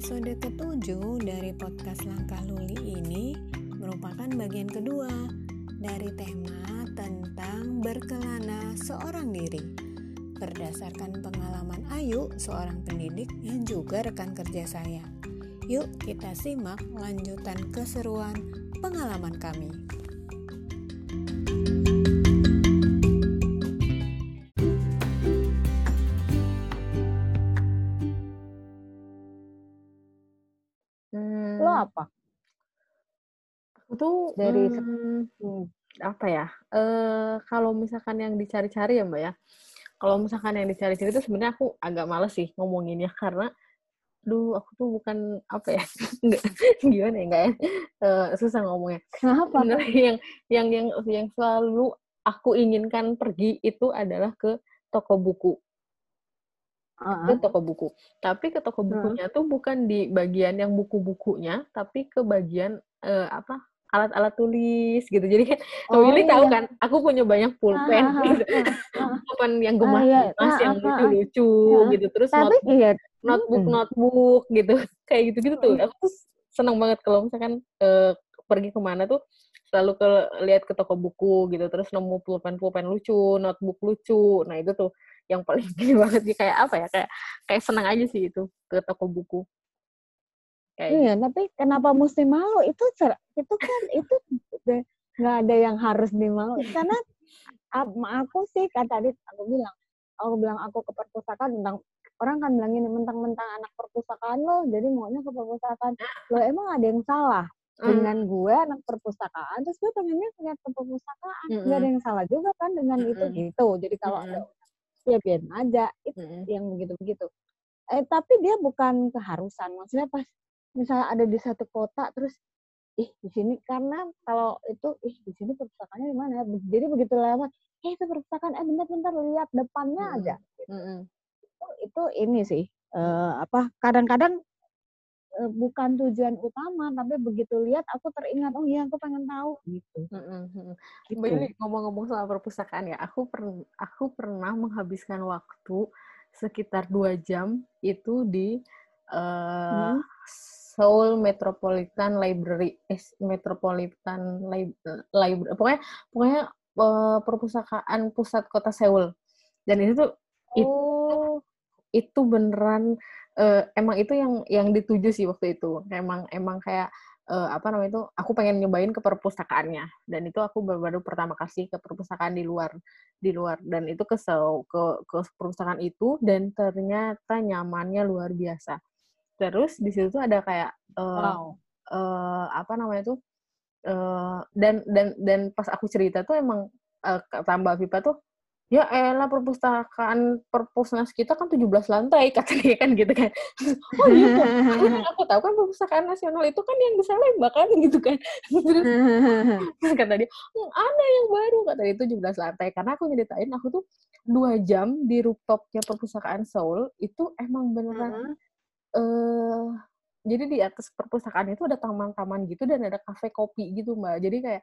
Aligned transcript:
Episode 0.00 0.32
ketujuh 0.40 1.28
dari 1.28 1.52
podcast 1.52 2.08
Langkah 2.08 2.40
Luli 2.48 2.96
ini 2.96 3.36
merupakan 3.76 4.32
bagian 4.32 4.64
kedua 4.64 5.12
dari 5.76 6.08
tema 6.16 6.88
tentang 6.96 7.84
berkelana 7.84 8.72
seorang 8.80 9.28
diri. 9.28 9.60
Berdasarkan 10.40 11.20
pengalaman 11.20 11.84
Ayu, 11.92 12.32
seorang 12.40 12.80
pendidik 12.80 13.28
yang 13.44 13.60
juga 13.68 14.00
rekan 14.00 14.32
kerja 14.32 14.64
saya. 14.64 15.04
Yuk 15.68 16.00
kita 16.00 16.32
simak 16.32 16.80
lanjutan 16.96 17.60
keseruan 17.68 18.40
pengalaman 18.80 19.36
kami. 19.36 19.68
Dari 34.36 34.64
hmm, 34.70 35.62
apa 36.02 36.26
ya? 36.26 36.46
Eh 36.72 37.34
kalau 37.46 37.74
misalkan 37.74 38.20
yang 38.20 38.34
dicari-cari 38.36 39.00
ya 39.00 39.04
Mbak 39.06 39.20
ya. 39.20 39.32
Kalau 40.00 40.16
misalkan 40.16 40.56
yang 40.56 40.68
dicari-cari 40.68 41.12
itu 41.12 41.20
sebenarnya 41.20 41.52
aku 41.56 41.76
agak 41.76 42.06
males 42.08 42.32
sih 42.32 42.48
ngomonginnya 42.56 43.12
karena 43.12 43.52
duh 44.20 44.52
aku 44.56 44.70
tuh 44.76 44.88
bukan 45.00 45.40
apa 45.48 45.80
ya 45.80 45.84
enggak 46.24 46.44
gimana 46.84 47.16
ya 47.16 47.24
enggak 47.24 47.42
ya 47.42 47.52
uh, 48.04 48.26
susah 48.36 48.60
ngomongnya 48.68 49.00
Kenapa? 49.16 49.64
Sebenarnya 49.64 49.88
yang 49.96 50.18
yang 50.52 50.68
yang 50.68 50.86
yang 51.08 51.26
selalu 51.32 51.96
aku 52.20 52.52
inginkan 52.52 53.16
pergi 53.16 53.56
itu 53.64 53.88
adalah 53.88 54.36
ke 54.36 54.60
toko 54.92 55.16
buku 55.16 55.56
ke 57.00 57.32
Heeh. 57.32 57.40
toko 57.40 57.64
buku. 57.64 57.88
Tapi 58.20 58.52
ke 58.52 58.60
toko 58.60 58.84
bukunya 58.84 59.32
tuh 59.32 59.48
bukan 59.48 59.88
di 59.88 60.12
bagian 60.12 60.60
yang 60.60 60.76
buku-bukunya, 60.76 61.64
tapi 61.72 62.12
ke 62.12 62.20
bagian 62.20 62.76
eh, 63.00 63.24
apa 63.24 63.56
alat-alat 63.90 64.32
tulis 64.38 65.02
gitu. 65.06 65.22
Jadi 65.22 65.44
kan 65.54 65.58
Oh, 65.90 66.02
Willy 66.06 66.24
tahu 66.26 66.46
iya. 66.46 66.50
kan, 66.50 66.64
aku 66.78 66.96
punya 67.02 67.22
banyak 67.26 67.52
pulpen, 67.58 68.04
Ah, 68.06 68.22
gitu. 68.22 68.44
ah, 68.46 68.64
ah. 69.02 69.18
pulpen 69.26 69.52
yang 69.62 69.76
Ah, 69.82 70.02
iya. 70.02 70.22
Ah, 70.38 70.56
yang 70.62 70.74
ah, 70.78 70.82
ah, 70.82 70.90
ah. 70.94 70.96
lucu-lucu 71.10 71.48
gitu. 71.94 72.06
Terus 72.14 72.30
Tapi 72.30 72.42
notebook, 72.46 72.74
iya. 72.78 72.90
notebook, 73.20 73.62
Mm-mm. 73.62 73.74
notebook 73.74 74.42
gitu. 74.50 74.74
Kayak 75.10 75.22
gitu-gitu 75.34 75.56
tuh. 75.58 75.74
Mm-mm. 75.76 75.84
Aku 75.90 75.94
tuh 76.06 76.12
seneng 76.50 76.76
banget 76.78 76.98
kalau 77.02 77.26
misalkan 77.26 77.62
eh, 77.82 78.12
pergi 78.46 78.70
ke 78.74 78.80
mana 78.82 79.06
tuh 79.06 79.22
selalu 79.70 79.92
ke 80.02 80.08
lihat 80.50 80.62
ke 80.66 80.72
toko 80.74 80.94
buku 80.98 81.50
gitu. 81.54 81.66
Terus 81.70 81.90
nemu 81.94 82.22
pulpen-pulpen 82.26 82.86
lucu, 82.86 83.38
notebook 83.38 83.78
lucu. 83.82 84.42
Nah 84.46 84.58
itu 84.58 84.74
tuh 84.74 84.90
yang 85.30 85.46
paling 85.46 85.62
gini 85.78 85.94
banget 85.94 86.26
sih 86.26 86.34
kayak 86.34 86.56
apa 86.66 86.74
ya 86.74 86.86
kayak 86.90 87.08
kayak 87.46 87.62
seneng 87.62 87.86
aja 87.86 88.04
sih 88.10 88.26
itu 88.26 88.50
ke 88.66 88.82
toko 88.82 89.06
buku 89.06 89.46
kayak 90.80 90.90
Iya, 90.96 91.12
tapi 91.20 91.42
kenapa 91.52 91.92
mesti 91.92 92.24
malu? 92.24 92.64
Itu 92.64 92.84
itu 93.36 93.54
kan 93.60 93.82
itu 93.92 94.14
nggak 95.20 95.36
ada 95.44 95.54
yang 95.54 95.76
harus 95.76 96.08
dimalu 96.16 96.64
karena 96.72 96.96
aku 98.24 98.48
sih 98.56 98.64
kan 98.72 98.88
tadi 98.88 99.12
aku 99.12 99.42
bilang 99.44 99.74
aku 100.16 100.32
bilang 100.40 100.58
aku 100.64 100.80
ke 100.80 100.92
perpustakaan 100.96 101.60
tentang 101.60 101.76
orang 102.20 102.36
kan 102.40 102.50
bilang 102.56 102.72
ini 102.72 102.88
mentang-mentang 102.88 103.48
anak 103.60 103.72
perpustakaan 103.76 104.40
lo 104.40 104.64
jadi 104.68 104.88
maunya 104.88 105.20
ke 105.20 105.28
perpustakaan 105.28 105.92
lo 106.32 106.38
emang 106.40 106.66
ada 106.72 106.86
yang 106.88 107.02
salah 107.04 107.46
gitu. 107.76 107.84
dengan 107.84 108.16
gue 108.24 108.54
anak 108.54 108.80
perpustakaan 108.88 109.58
terus 109.64 109.76
gue 109.76 109.92
pengennya 109.92 110.28
lihat 110.40 110.58
ke 110.60 110.68
perpustakaan 110.72 111.46
nggak 111.48 111.64
ada 111.68 111.76
Mm-mm. 111.76 111.90
yang 111.92 112.00
salah 112.00 112.24
juga 112.24 112.50
kan 112.56 112.70
dengan 112.72 112.98
itu 113.04 113.24
Mm-mm. 113.24 113.40
gitu 113.44 113.66
jadi 113.76 113.96
kalau 114.00 114.18
ada 114.24 114.38
ya 115.08 115.18
biarin 115.20 115.50
aja 115.52 115.84
itu 116.04 116.20
Mm-mm. 116.20 116.44
yang 116.48 116.64
begitu-begitu. 116.76 117.26
Eh 117.90 118.04
tapi 118.06 118.38
dia 118.44 118.54
bukan 118.60 119.08
keharusan. 119.10 119.74
Maksudnya 119.74 120.06
pas 120.06 120.22
misalnya 120.74 121.06
ada 121.10 121.24
di 121.26 121.38
satu 121.40 121.66
kota 121.68 122.10
terus 122.14 122.34
ih 122.98 123.08
di 123.22 123.28
sini 123.32 123.54
karena 123.64 124.04
kalau 124.28 124.60
itu 124.68 124.92
ih 125.06 125.16
di 125.24 125.32
sini 125.32 125.56
perpustakaannya 125.56 126.08
di 126.12 126.18
mana 126.18 126.32
ya? 126.42 126.44
Jadi 126.44 126.84
begitu 126.90 127.14
lewat, 127.16 127.48
eh 127.86 127.90
itu 127.96 128.04
perpustakaan 128.04 128.52
eh 128.58 128.64
bentar-bentar 128.66 129.12
lihat 129.14 129.48
depannya 129.56 130.04
Mm-mm. 130.04 130.16
aja. 130.20 130.34
Mm-mm. 130.68 130.98
Itu, 131.40 131.66
itu 131.86 132.02
ini 132.20 132.40
sih 132.44 132.64
eh, 132.68 133.32
apa 133.40 133.72
kadang-kadang 133.80 134.42
eh, 135.38 135.50
bukan 135.50 135.96
tujuan 135.96 136.36
utama 136.36 136.92
tapi 136.92 137.14
begitu 137.22 137.56
lihat 137.64 137.86
aku 137.88 138.12
teringat 138.12 138.52
oh 138.52 138.66
iya 138.68 138.84
aku 138.84 139.00
pengen 139.00 139.24
tahu 139.24 139.56
gitu. 139.64 140.00
Mm-mm. 140.12 140.42
Mm-mm. 140.52 140.74
Gitu. 141.08 141.16
Mbak 141.16 141.28
Yuli, 141.30 141.48
ngomong-ngomong 141.56 142.04
soal 142.10 142.26
perpustakaan 142.28 142.92
ya 142.92 142.98
aku 143.00 143.30
per- 143.32 143.64
aku 143.80 144.12
pernah 144.12 144.52
menghabiskan 144.52 145.24
waktu 145.24 145.88
sekitar 146.36 146.84
dua 146.90 147.16
jam 147.16 147.64
itu 147.80 148.28
di 148.28 148.60
eh, 149.08 149.18
Hmm. 149.70 150.02
Seoul 150.74 151.18
Metropolitan 151.26 152.12
Library 152.22 152.78
eh, 152.92 153.00
Metropolitan 153.30 154.20
Lib- 154.52 154.78
Library 155.12 155.54
pokoknya 155.58 155.80
pokoknya 156.12 156.40
eh, 156.84 157.18
perpustakaan 157.26 158.00
pusat 158.16 158.44
kota 158.52 158.70
Seoul. 158.74 159.12
Dan 159.68 159.78
itu 159.84 159.92
tuh 160.00 160.10
itu 160.58 160.78
Oh, 160.80 161.42
itu 161.90 162.20
beneran 162.22 162.94
eh, 163.38 163.62
emang 163.74 163.96
itu 163.98 164.12
yang 164.14 164.32
yang 164.46 164.68
dituju 164.76 165.10
sih 165.10 165.26
waktu 165.30 165.58
itu. 165.58 165.82
Emang 165.90 166.26
emang 166.30 166.58
kayak 166.62 166.88
eh, 167.30 167.48
apa 167.56 167.66
namanya 167.74 167.90
itu 167.98 168.02
aku 168.14 168.30
pengen 168.38 168.56
nyobain 168.62 168.90
ke 168.94 169.00
perpustakaannya. 169.02 169.84
Dan 170.06 170.22
itu 170.30 170.38
aku 170.42 170.62
baru, 170.62 170.80
baru 170.82 170.98
pertama 171.02 171.34
kali 171.38 171.66
ke 171.70 171.76
perpustakaan 171.82 172.34
di 172.38 172.44
luar 172.46 172.70
di 173.18 173.30
luar. 173.34 173.58
Dan 173.62 173.90
itu 173.90 174.02
ke 174.06 174.16
Seoul, 174.18 174.66
ke 174.70 175.02
ke 175.10 175.18
perpustakaan 175.38 175.80
itu 175.82 176.18
dan 176.22 176.50
ternyata 176.54 177.42
nyamannya 177.42 178.02
luar 178.06 178.30
biasa 178.34 178.78
terus 179.40 179.80
di 179.80 179.88
situ 179.88 180.12
tuh 180.12 180.20
ada 180.20 180.44
kayak 180.44 180.70
eh, 181.00 181.00
wow. 181.00 181.56
eh, 181.88 182.46
apa 182.52 182.72
namanya 182.76 183.16
tuh 183.16 183.18
eh, 183.88 184.38
dan 184.52 184.84
dan 184.84 185.16
dan 185.16 185.40
pas 185.56 185.72
aku 185.72 185.88
cerita 185.88 186.20
tuh 186.28 186.36
emang 186.36 186.68
kata 187.00 187.56
Mbak 187.56 187.76
Vipa 187.80 188.04
tuh 188.04 188.20
ya 188.70 188.86
elah 188.86 189.26
perpustakaan 189.26 190.46
perpusnas 190.46 191.10
kita 191.10 191.34
kan 191.34 191.50
17 191.50 191.66
lantai 191.90 192.30
kata 192.36 192.54
dia 192.54 192.78
kan 192.78 192.94
gitu 192.94 193.10
kan 193.10 193.30
oh 193.98 194.08
iya 194.14 194.30
Aku 194.70 194.84
yang 194.86 195.02
aku 195.10 195.22
tahu 195.26 195.40
kan 195.42 195.52
perpustakaan 195.58 196.04
nasional 196.06 196.46
itu 196.46 196.60
kan 196.62 196.76
yang 196.78 196.94
di 196.94 197.04
Salemba 197.04 197.48
kan 197.50 197.66
gitu 197.66 197.98
kan 197.98 198.16
terus 198.68 198.86
terus 199.82 199.92
kata 199.98 200.14
dia 200.22 200.28
"Hmm, 200.30 200.68
ada 200.70 201.04
yang 201.18 201.26
baru 201.34 201.58
kata 201.66 201.80
dia 201.82 201.92
itu 201.98 202.04
17 202.14 202.38
lantai 202.38 202.68
karena 202.70 202.90
aku 202.94 203.04
nyeritain 203.10 203.50
aku 203.50 203.66
tuh 203.74 203.82
dua 204.22 204.62
jam 204.62 205.02
di 205.02 205.18
rooftopnya 205.18 205.82
perpustakaan 205.82 206.46
Seoul 206.46 206.94
itu 207.02 207.34
emang 207.42 207.74
beneran 207.74 208.12
Heeh. 208.14 208.32
Eh 208.96 209.64
jadi 210.26 210.44
di 210.52 210.58
atas 210.60 210.92
perpustakaan 210.92 211.48
itu 211.56 211.64
ada 211.68 211.80
taman-taman 211.80 212.44
gitu 212.50 212.68
dan 212.68 212.84
ada 212.84 212.98
kafe 213.00 213.32
kopi 213.32 213.72
gitu 213.78 213.96
mbak. 213.96 214.20
Jadi 214.24 214.36
kayak 214.44 214.62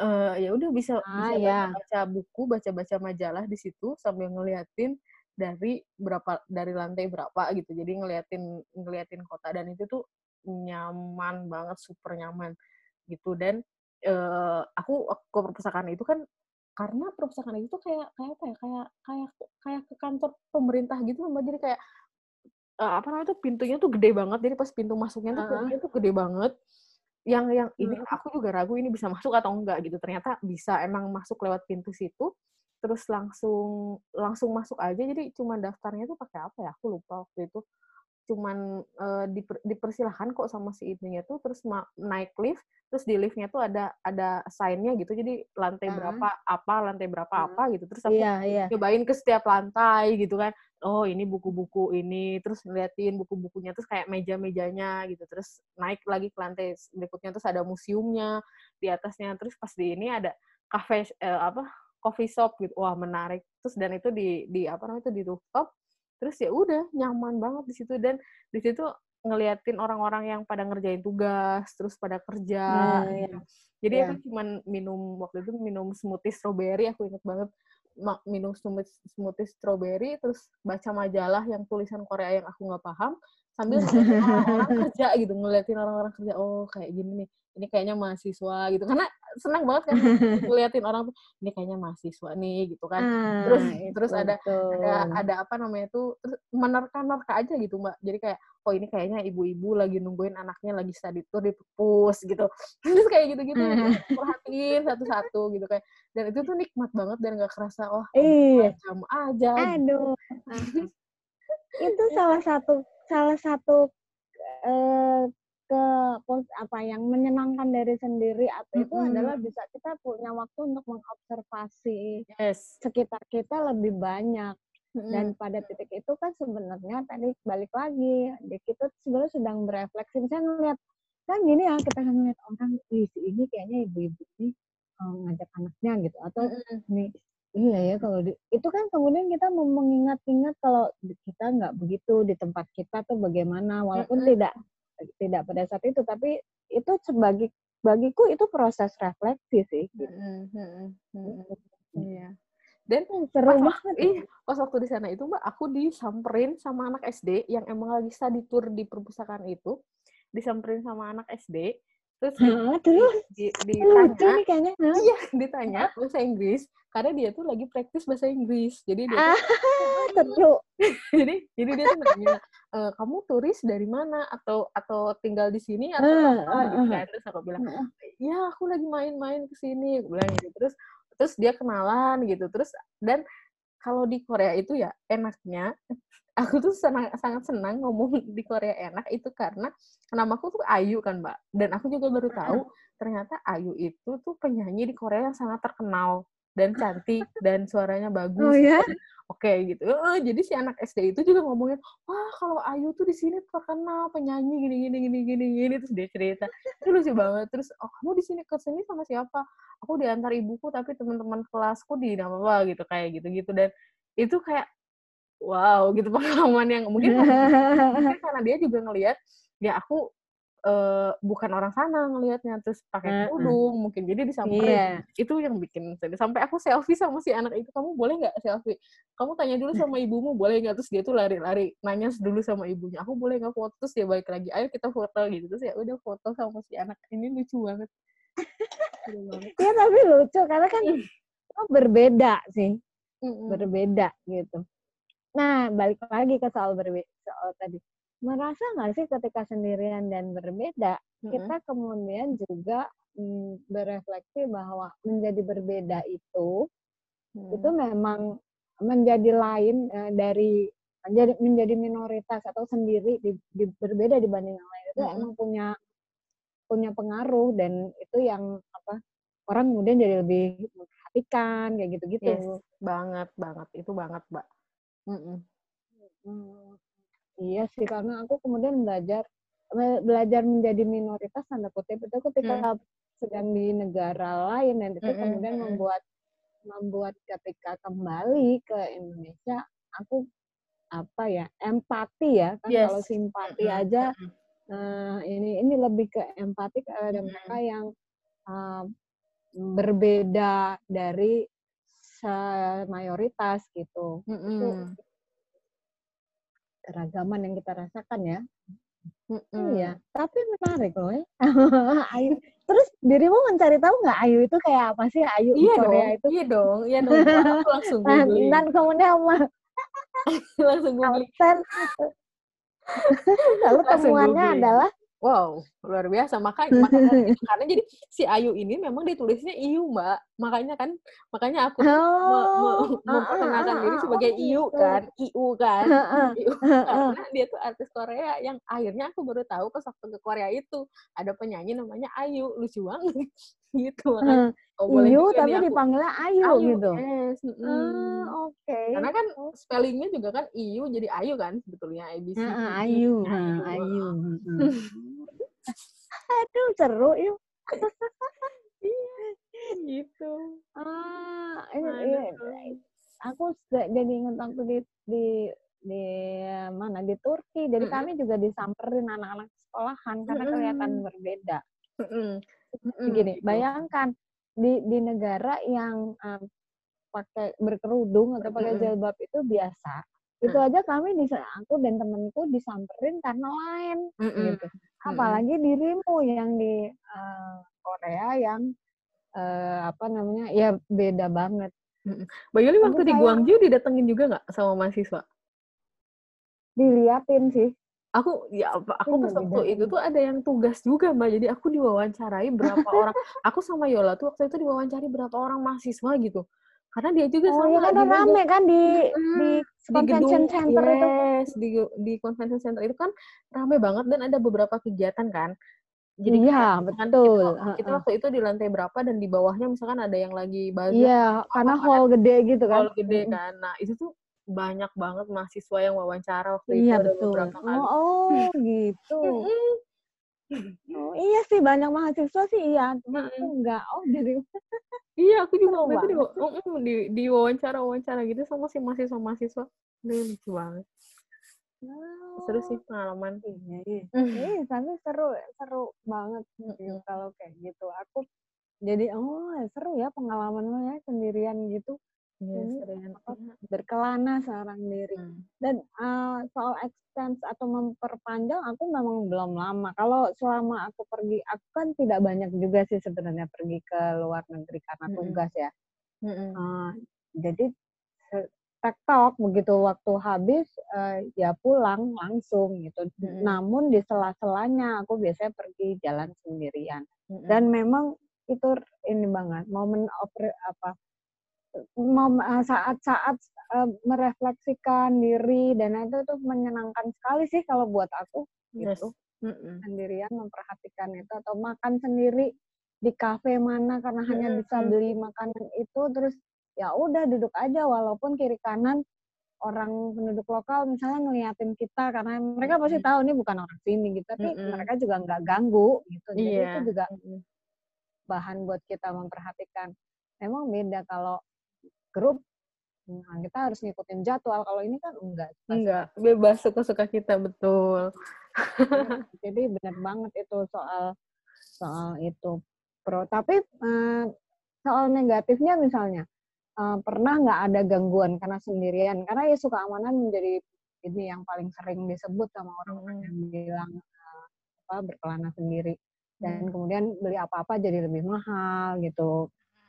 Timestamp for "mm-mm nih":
136.46-137.10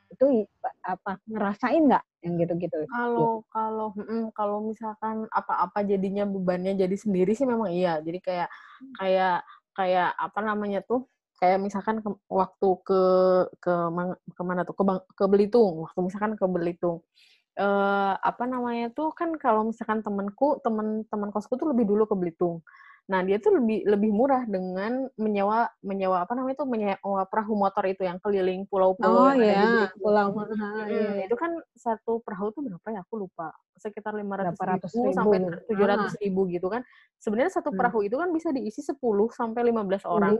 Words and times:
itu 0.08 0.48
apa 0.82 1.20
ngerasain 1.28 1.84
nggak 1.84 2.04
yang 2.24 2.34
gitu-gitu 2.40 2.78
Kalau 2.88 3.44
kalau 3.52 3.88
mm, 3.94 4.32
kalau 4.34 4.58
misalkan 4.64 5.28
apa-apa 5.30 5.84
jadinya 5.84 6.24
bebannya 6.24 6.74
jadi 6.74 6.96
sendiri 6.96 7.36
sih 7.36 7.44
memang 7.46 7.70
iya. 7.70 8.00
Jadi 8.02 8.18
kayak 8.18 8.48
kayak 8.98 9.44
kayak 9.76 10.10
apa 10.16 10.40
namanya 10.42 10.80
tuh? 10.82 11.06
Kayak 11.38 11.62
misalkan 11.62 12.02
ke, 12.02 12.10
waktu 12.26 12.68
ke 12.82 13.00
ke 13.62 13.74
ke 14.34 14.42
mana 14.42 14.66
tuh? 14.66 14.74
Ke 14.74 14.82
Bang- 14.82 15.06
ke 15.14 15.24
Belitung. 15.30 15.84
Waktu 15.86 15.98
misalkan 16.08 16.32
ke 16.34 16.44
Belitung. 16.48 17.04
eh 17.58 18.14
apa 18.22 18.46
namanya 18.46 18.86
tuh 18.94 19.10
kan 19.10 19.34
kalau 19.34 19.66
misalkan 19.66 19.98
temanku 19.98 20.62
teman 20.62 21.02
teman 21.10 21.28
kosku 21.34 21.58
tuh 21.58 21.70
lebih 21.74 21.84
dulu 21.90 22.06
ke 22.06 22.14
Belitung. 22.18 22.62
Nah 23.08 23.24
dia 23.24 23.40
tuh 23.40 23.56
lebih 23.56 23.88
lebih 23.88 24.10
murah 24.12 24.44
dengan 24.44 25.08
menyewa 25.16 25.72
menyewa 25.80 26.20
apa 26.28 26.36
namanya 26.36 26.56
tuh 26.60 26.68
menyewa 26.68 27.22
perahu 27.32 27.56
motor 27.56 27.84
itu 27.88 28.04
yang 28.04 28.20
keliling 28.20 28.68
oh 28.68 28.68
pulau-pulau 28.68 29.32
di 29.32 29.40
ya 29.48 29.64
Belitung. 29.64 30.00
pulau 30.04 30.28
Mm, 30.88 31.24
itu 31.24 31.34
kan 31.40 31.52
satu 31.72 32.20
perahu 32.20 32.52
tuh 32.52 32.62
berapa 32.68 32.86
ya? 32.92 33.00
Aku 33.08 33.16
lupa. 33.24 33.52
Sekitar 33.80 34.12
lima 34.12 34.36
ratus 34.36 34.60
Berapa 34.60 34.64
ratus 34.76 34.92
ribu, 34.92 35.08
ribu 35.08 35.14
sampai 35.16 35.38
gitu. 35.40 35.64
tujuh 35.72 35.86
ratus 35.88 36.12
ribu 36.20 36.40
gitu 36.52 36.66
kan. 36.68 36.82
Sebenarnya 37.16 37.52
satu 37.56 37.70
Hmm. 37.70 37.78
perahu 37.80 38.00
itu 38.04 38.16
kan 38.20 38.28
bisa 38.34 38.48
diisi 38.52 38.80
10 38.84 39.28
sampai 39.32 39.62
15 39.72 40.04
Jadi, 40.08 40.08
orang 40.08 40.36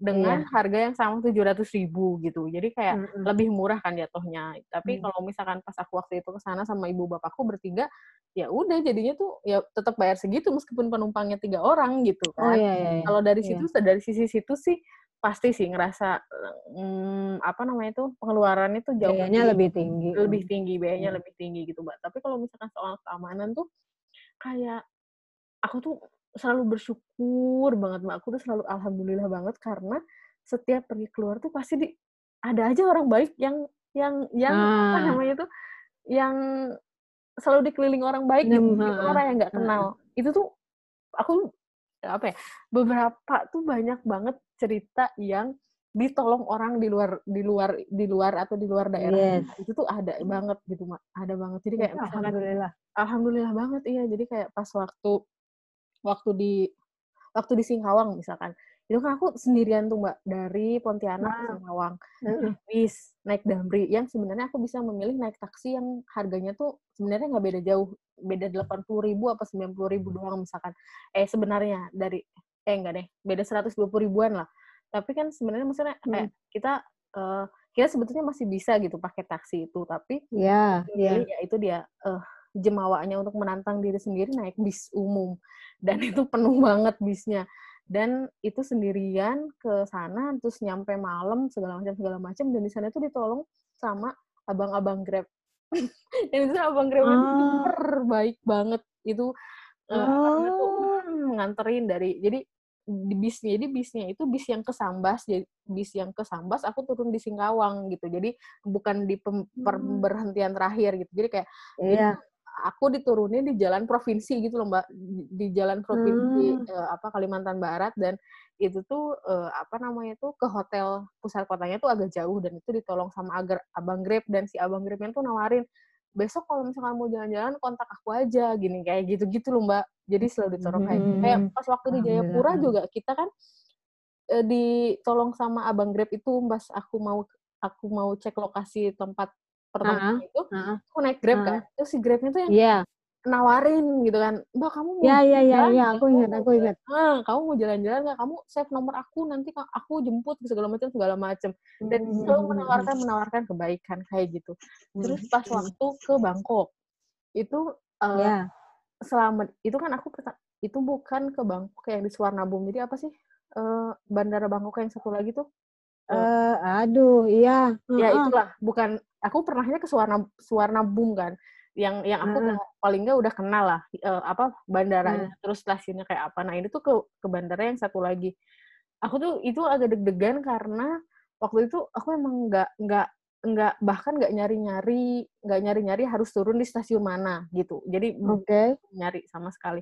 dengan 0.00 0.40
iya. 0.40 0.48
harga 0.48 0.78
yang 0.88 0.94
sama 0.96 1.20
tujuh 1.20 1.44
ratus 1.44 1.68
ribu 1.76 2.16
gitu. 2.24 2.48
Jadi 2.48 2.72
kayak 2.72 2.96
Mm-mm. 2.96 3.22
lebih 3.28 3.52
murah 3.52 3.76
kan 3.84 3.92
jatuhnya. 3.92 4.56
Tapi 4.72 4.96
Hmm. 4.96 5.02
kalau 5.04 5.18
misalkan 5.28 5.60
pas 5.60 5.76
aku 5.76 6.00
waktu 6.00 6.24
itu 6.24 6.30
ke 6.32 6.40
sana 6.40 6.64
sama 6.64 6.88
ibu 6.88 7.04
bapakku 7.04 7.44
bertiga, 7.44 7.84
ya 8.32 8.48
udah 8.48 8.80
jadinya 8.80 9.12
tuh 9.12 9.44
ya 9.44 9.60
tetap 9.76 10.00
bayar 10.00 10.16
segitu 10.16 10.48
meskipun 10.48 10.88
penumpangnya 10.88 11.36
tiga 11.36 11.60
orang 11.60 12.00
gitu 12.08 12.32
oh 12.32 12.48
kan. 12.48 12.56
iya 12.56 12.72
iya 12.72 12.90
iya. 12.96 13.04
Kalau 13.04 13.20
dari 13.20 13.40
Iya. 13.44 13.48
situ 13.60 13.64
dari 13.76 14.00
sisi 14.00 14.24
situ 14.24 14.54
sih 14.56 14.80
pasti 15.20 15.52
sih 15.52 15.68
ngerasa 15.68 16.16
mm, 16.72 17.44
apa 17.44 17.62
namanya 17.68 17.92
tuh 17.92 18.16
pengeluarannya 18.16 18.80
tuh 18.80 18.96
jauh 18.96 19.12
biayanya 19.12 19.52
lebih 19.52 19.68
tinggi 19.68 20.16
lebih 20.16 20.48
tinggi 20.48 20.80
biayanya 20.80 21.12
Hmm. 21.12 21.18
lebih 21.20 21.32
tinggi 21.36 21.60
gitu 21.68 21.84
mbak 21.84 22.00
tapi 22.00 22.24
kalau 22.24 22.40
misalkan 22.40 22.72
soal 22.72 22.96
keamanan 23.04 23.52
tuh 23.52 23.68
kayak 24.40 24.80
aku 25.60 25.76
tuh 25.84 25.94
selalu 26.34 26.76
bersyukur 26.76 27.70
banget 27.74 28.00
mbak. 28.02 28.16
Aku 28.22 28.30
tuh 28.30 28.40
selalu 28.42 28.64
alhamdulillah 28.66 29.26
banget 29.26 29.56
karena 29.58 29.98
setiap 30.42 30.86
pergi 30.86 31.06
keluar 31.10 31.38
tuh 31.38 31.50
pasti 31.50 31.74
di 31.76 31.88
ada 32.40 32.70
aja 32.72 32.82
orang 32.86 33.06
baik 33.06 33.34
yang 33.36 33.66
yang 33.92 34.26
yang 34.32 34.54
apa 34.54 34.96
Ah. 34.96 35.04
namanya 35.10 35.34
tuh 35.44 35.48
yang 36.06 36.34
selalu 37.36 37.70
dikelilingi 37.70 38.04
orang 38.06 38.24
baik 38.26 38.46
gitu, 38.48 38.76
ha, 38.78 39.10
orang 39.10 39.24
yang 39.26 39.36
nggak 39.42 39.54
kenal. 39.54 39.82
Itu 40.14 40.28
tuh 40.30 40.46
aku 41.14 41.50
apa 42.00 42.32
ya 42.32 42.34
beberapa 42.72 43.36
tuh 43.52 43.60
banyak 43.60 44.00
banget 44.08 44.36
cerita 44.56 45.12
yang 45.20 45.52
ditolong 45.90 46.46
orang 46.46 46.78
di 46.78 46.86
luar 46.86 47.18
di 47.26 47.42
luar 47.42 47.74
di 47.76 48.06
luar 48.06 48.46
atau 48.46 48.54
di 48.54 48.66
luar 48.70 48.86
daerah. 48.88 49.42
Yes. 49.42 49.50
itu 49.58 49.74
tuh 49.74 49.84
ada 49.90 50.14
banget 50.22 50.58
gitu 50.70 50.86
mak 50.86 51.02
ada 51.12 51.34
banget. 51.34 51.60
Jadi 51.66 51.76
kayak 51.76 51.94
alhamdulillah. 51.98 52.72
alhamdulillah 52.94 53.52
banget 53.52 53.82
iya. 53.90 54.02
Jadi 54.06 54.24
kayak 54.30 54.48
pas 54.54 54.70
waktu 54.70 55.12
waktu 56.00 56.30
di 56.36 56.54
waktu 57.30 57.52
di 57.54 57.64
Singkawang 57.64 58.18
misalkan. 58.18 58.52
Itu 58.90 58.98
kan 58.98 59.14
aku 59.14 59.38
sendirian 59.38 59.86
tuh 59.86 60.02
mbak 60.02 60.18
dari 60.26 60.82
Pontianak 60.82 61.30
ke. 61.30 61.46
Singkawang. 61.54 61.94
Bis 62.66 63.14
naik 63.22 63.46
damri 63.46 63.86
yang 63.86 64.10
sebenarnya 64.10 64.50
aku 64.50 64.58
bisa 64.58 64.82
memilih 64.82 65.14
naik 65.14 65.38
taksi 65.38 65.78
yang 65.78 66.02
harganya 66.10 66.58
tuh 66.58 66.82
sebenarnya 66.98 67.30
nggak 67.30 67.44
beda 67.46 67.60
jauh. 67.62 67.94
Beda 68.20 68.50
delapan 68.50 68.82
puluh 68.84 69.06
ribu 69.06 69.30
apa 69.30 69.46
sembilan 69.46 69.72
puluh 69.78 69.94
ribu 69.94 70.10
doang 70.10 70.42
misalkan. 70.42 70.74
Eh 71.14 71.24
sebenarnya 71.24 71.88
dari 71.94 72.18
eh 72.66 72.74
enggak 72.74 72.94
deh 72.98 73.06
beda 73.22 73.46
seratus 73.46 73.78
dua 73.78 73.86
puluh 73.86 74.10
ribuan 74.10 74.34
lah. 74.34 74.48
Tapi 74.90 75.14
kan 75.14 75.30
sebenarnya 75.30 75.66
maksudnya 75.70 75.94
kayak 76.02 76.34
kita 76.50 76.82
eh, 77.14 77.44
kita 77.70 77.86
sebetulnya 77.94 78.26
masih 78.26 78.50
bisa 78.50 78.74
gitu 78.82 78.98
pakai 78.98 79.22
taksi 79.22 79.70
itu. 79.70 79.86
Tapi 79.86 80.26
ya 80.34 80.82
ya 80.98 81.14
pilih 81.14 81.30
ya 81.30 81.38
itu 81.46 81.56
dia 81.62 81.78
eh 81.86 82.22
jemawanya 82.50 83.22
untuk 83.22 83.38
menantang 83.38 83.78
diri 83.78 84.02
sendiri 84.02 84.34
naik 84.34 84.58
bis 84.58 84.90
umum 84.90 85.38
dan 85.80 85.98
itu 86.08 86.22
penuh 86.28 86.60
banget 86.60 86.96
bisnya. 87.00 87.42
Dan 87.90 88.30
itu 88.38 88.62
sendirian 88.62 89.50
ke 89.58 89.82
sana 89.90 90.38
terus 90.38 90.62
nyampe 90.62 90.94
malam 90.94 91.50
segala 91.50 91.82
macam 91.82 91.94
segala 91.98 92.16
macam. 92.22 92.46
Dan 92.54 92.62
di 92.62 92.70
sana 92.70 92.86
itu 92.86 93.02
ditolong 93.02 93.42
sama 93.74 94.14
abang-abang 94.46 95.02
grab. 95.02 95.26
Dan 96.30 96.38
itu 96.46 96.54
abang 96.60 96.86
grab 96.86 97.02
itu 97.02 97.18
Ah. 97.18 97.34
super 97.34 97.78
baik 98.06 98.38
banget. 98.46 98.82
Itu 99.02 99.34
uh, 99.90 99.98
oh. 99.98 101.02
nganterin 101.34 101.90
dari 101.90 102.22
jadi 102.22 102.46
di 102.90 103.14
bisnya 103.14 103.54
jadi 103.54 103.66
bisnya 103.70 104.04
itu 104.10 104.22
bis 104.26 104.50
yang 104.50 104.66
ke 104.66 104.74
Sambas 104.74 105.22
jadi 105.22 105.46
bis 105.62 105.94
yang 105.94 106.10
ke 106.10 106.26
Sambas 106.26 106.66
aku 106.66 106.82
turun 106.86 107.10
di 107.10 107.18
Singkawang 107.18 107.90
gitu. 107.90 108.06
Jadi 108.06 108.34
bukan 108.66 109.06
di 109.06 109.18
pem, 109.18 109.46
perberhentian 109.50 110.54
terakhir 110.54 110.98
gitu. 111.02 111.12
Jadi 111.14 111.28
kayak 111.30 111.48
yeah. 111.82 112.14
Aku 112.64 112.92
diturunin 112.92 113.44
di 113.46 113.54
jalan 113.56 113.88
provinsi 113.88 114.40
gitu 114.44 114.60
loh 114.60 114.68
mbak. 114.68 114.86
Di 115.30 115.46
jalan 115.54 115.80
provinsi 115.80 116.46
hmm. 116.60 116.68
uh, 116.68 116.88
apa 116.94 117.08
Kalimantan 117.12 117.56
Barat. 117.56 117.92
Dan 117.96 118.16
itu 118.60 118.84
tuh 118.84 119.16
uh, 119.24 119.48
apa 119.56 119.80
namanya 119.80 120.16
tuh 120.20 120.36
ke 120.36 120.44
hotel 120.44 121.08
pusat 121.24 121.48
kotanya 121.48 121.80
tuh 121.80 121.88
agak 121.88 122.12
jauh. 122.12 122.38
Dan 122.38 122.60
itu 122.60 122.70
ditolong 122.70 123.08
sama 123.12 123.40
agar 123.40 123.60
abang 123.72 124.04
Grab. 124.04 124.24
Dan 124.28 124.44
si 124.46 124.60
abang 124.60 124.84
Grabnya 124.84 125.12
tuh 125.12 125.24
nawarin 125.24 125.64
besok 126.10 126.42
kalau 126.50 126.66
misalkan 126.66 126.98
mau 126.98 127.06
jalan-jalan 127.06 127.54
kontak 127.58 127.88
aku 127.88 128.08
aja. 128.12 128.52
Gini 128.60 128.84
kayak 128.84 129.08
gitu-gitu 129.08 129.50
loh 129.50 129.64
mbak. 129.64 129.84
Jadi 130.10 130.26
selalu 130.28 130.50
ditolong 130.58 130.84
kayak 130.84 131.02
hmm. 131.02 131.20
kayak 131.22 131.38
pas 131.54 131.66
waktu 131.70 131.88
di 131.96 132.00
Jayapura 132.10 132.52
juga 132.58 132.82
kita 132.90 133.12
kan 133.14 133.28
e, 134.26 134.36
ditolong 134.42 135.30
sama 135.38 135.70
abang 135.70 135.94
Grab 135.94 136.10
itu. 136.10 136.32
Pas 136.50 136.64
aku 136.74 136.96
mau 136.98 137.22
aku 137.60 137.86
mau 137.92 138.10
cek 138.16 138.34
lokasi 138.40 138.96
tempat 138.96 139.30
pertama 139.70 139.98
uh 139.98 140.04
-huh. 140.04 140.26
itu 140.26 140.40
uh 140.42 140.54
-huh. 140.54 140.76
aku 140.90 140.98
naik 141.02 141.18
Grab 141.22 141.38
uh 141.38 141.40
-huh. 141.40 141.48
kan 141.48 141.60
terus 141.78 141.88
si 141.90 141.98
Grabnya 141.98 142.30
tuh 142.34 142.42
yang 142.46 142.52
yeah 142.52 142.80
nawarin 143.20 144.00
gitu 144.00 144.16
kan 144.16 144.40
mbak 144.56 144.72
kamu 144.72 144.90
mau 144.96 145.04
ya 145.04 145.20
ya 145.20 145.40
ya 145.44 145.68
ya 145.68 145.84
aku 145.92 146.08
ingat 146.08 146.32
aku 146.40 146.56
ingat 146.56 146.76
ah, 146.88 147.20
kamu 147.20 147.40
mau 147.44 147.56
jalan-jalan 147.60 148.00
nggak 148.08 148.16
kamu 148.16 148.34
save 148.48 148.70
nomor 148.72 148.94
aku 148.96 149.20
nanti 149.28 149.52
aku 149.52 150.00
jemput 150.00 150.40
segala 150.40 150.72
macam 150.72 150.88
segala 150.88 151.14
macam 151.20 151.50
dan 151.84 152.00
hmm. 152.00 152.16
selalu 152.24 152.44
menawarkan 152.56 152.96
menawarkan 152.96 153.42
kebaikan 153.44 153.98
kayak 154.08 154.40
gitu 154.40 154.56
terus 154.96 155.20
pas 155.28 155.44
hmm. 155.44 155.52
waktu 155.52 155.86
ke 156.00 156.12
Bangkok 156.16 156.72
itu 157.36 157.60
uh, 158.00 158.20
ya. 158.24 158.38
selama 159.04 159.52
itu 159.60 159.76
kan 159.76 159.92
aku 160.00 160.08
itu 160.64 160.78
bukan 160.80 161.28
ke 161.36 161.42
Bangkok 161.44 161.84
yang 161.92 162.00
di 162.00 162.10
Suwarnabung 162.12 162.64
jadi 162.72 162.88
apa 162.88 162.96
sih 162.96 163.12
uh, 163.60 163.92
bandara 164.08 164.48
Bangkok 164.48 164.80
yang 164.80 164.88
satu 164.88 165.12
lagi 165.12 165.36
tuh 165.36 165.44
uh, 166.10 166.54
aduh 166.82 167.24
iya. 167.30 167.78
Ya 167.86 168.08
itulah. 168.12 168.52
Bukan 168.58 168.98
aku 169.22 169.38
pernahnya 169.46 169.78
ke 169.78 169.86
Suwarna 169.86 170.26
Suwarnabung 170.42 171.14
kan. 171.14 171.32
Yang 171.78 171.96
yang 172.10 172.20
aku 172.26 172.38
hmm. 172.42 172.58
paling 172.82 173.00
nggak 173.06 173.18
udah 173.22 173.32
kenal 173.32 173.64
lah 173.64 173.80
uh, 174.02 174.22
apa 174.26 174.52
bandaranya. 174.66 175.30
Hmm. 175.30 175.38
terus 175.40 175.62
stasiunnya 175.62 176.04
kayak 176.04 176.34
apa. 176.34 176.40
Nah 176.42 176.54
ini 176.58 176.66
tuh 176.66 176.82
ke 176.82 176.92
ke 177.22 177.26
bandara 177.30 177.70
yang 177.70 177.78
satu 177.78 178.02
lagi. 178.02 178.34
Aku 179.00 179.16
tuh 179.16 179.40
itu 179.46 179.64
agak 179.64 179.96
deg-degan 179.96 180.44
karena 180.44 181.00
waktu 181.40 181.72
itu 181.72 181.78
aku 181.94 182.12
emang 182.12 182.52
nggak 182.52 182.68
nggak 182.76 183.08
nggak 183.40 183.74
bahkan 183.80 184.12
nggak 184.20 184.32
nyari 184.36 184.56
nyari 184.60 185.06
nggak 185.40 185.60
nyari 185.64 185.80
nyari 185.80 186.04
harus 186.04 186.28
turun 186.28 186.60
di 186.60 186.66
stasiun 186.68 187.00
mana 187.00 187.48
gitu. 187.56 187.80
Jadi 187.88 188.20
okay. 188.20 188.76
nyari 188.92 189.24
sama 189.24 189.48
sekali. 189.48 189.80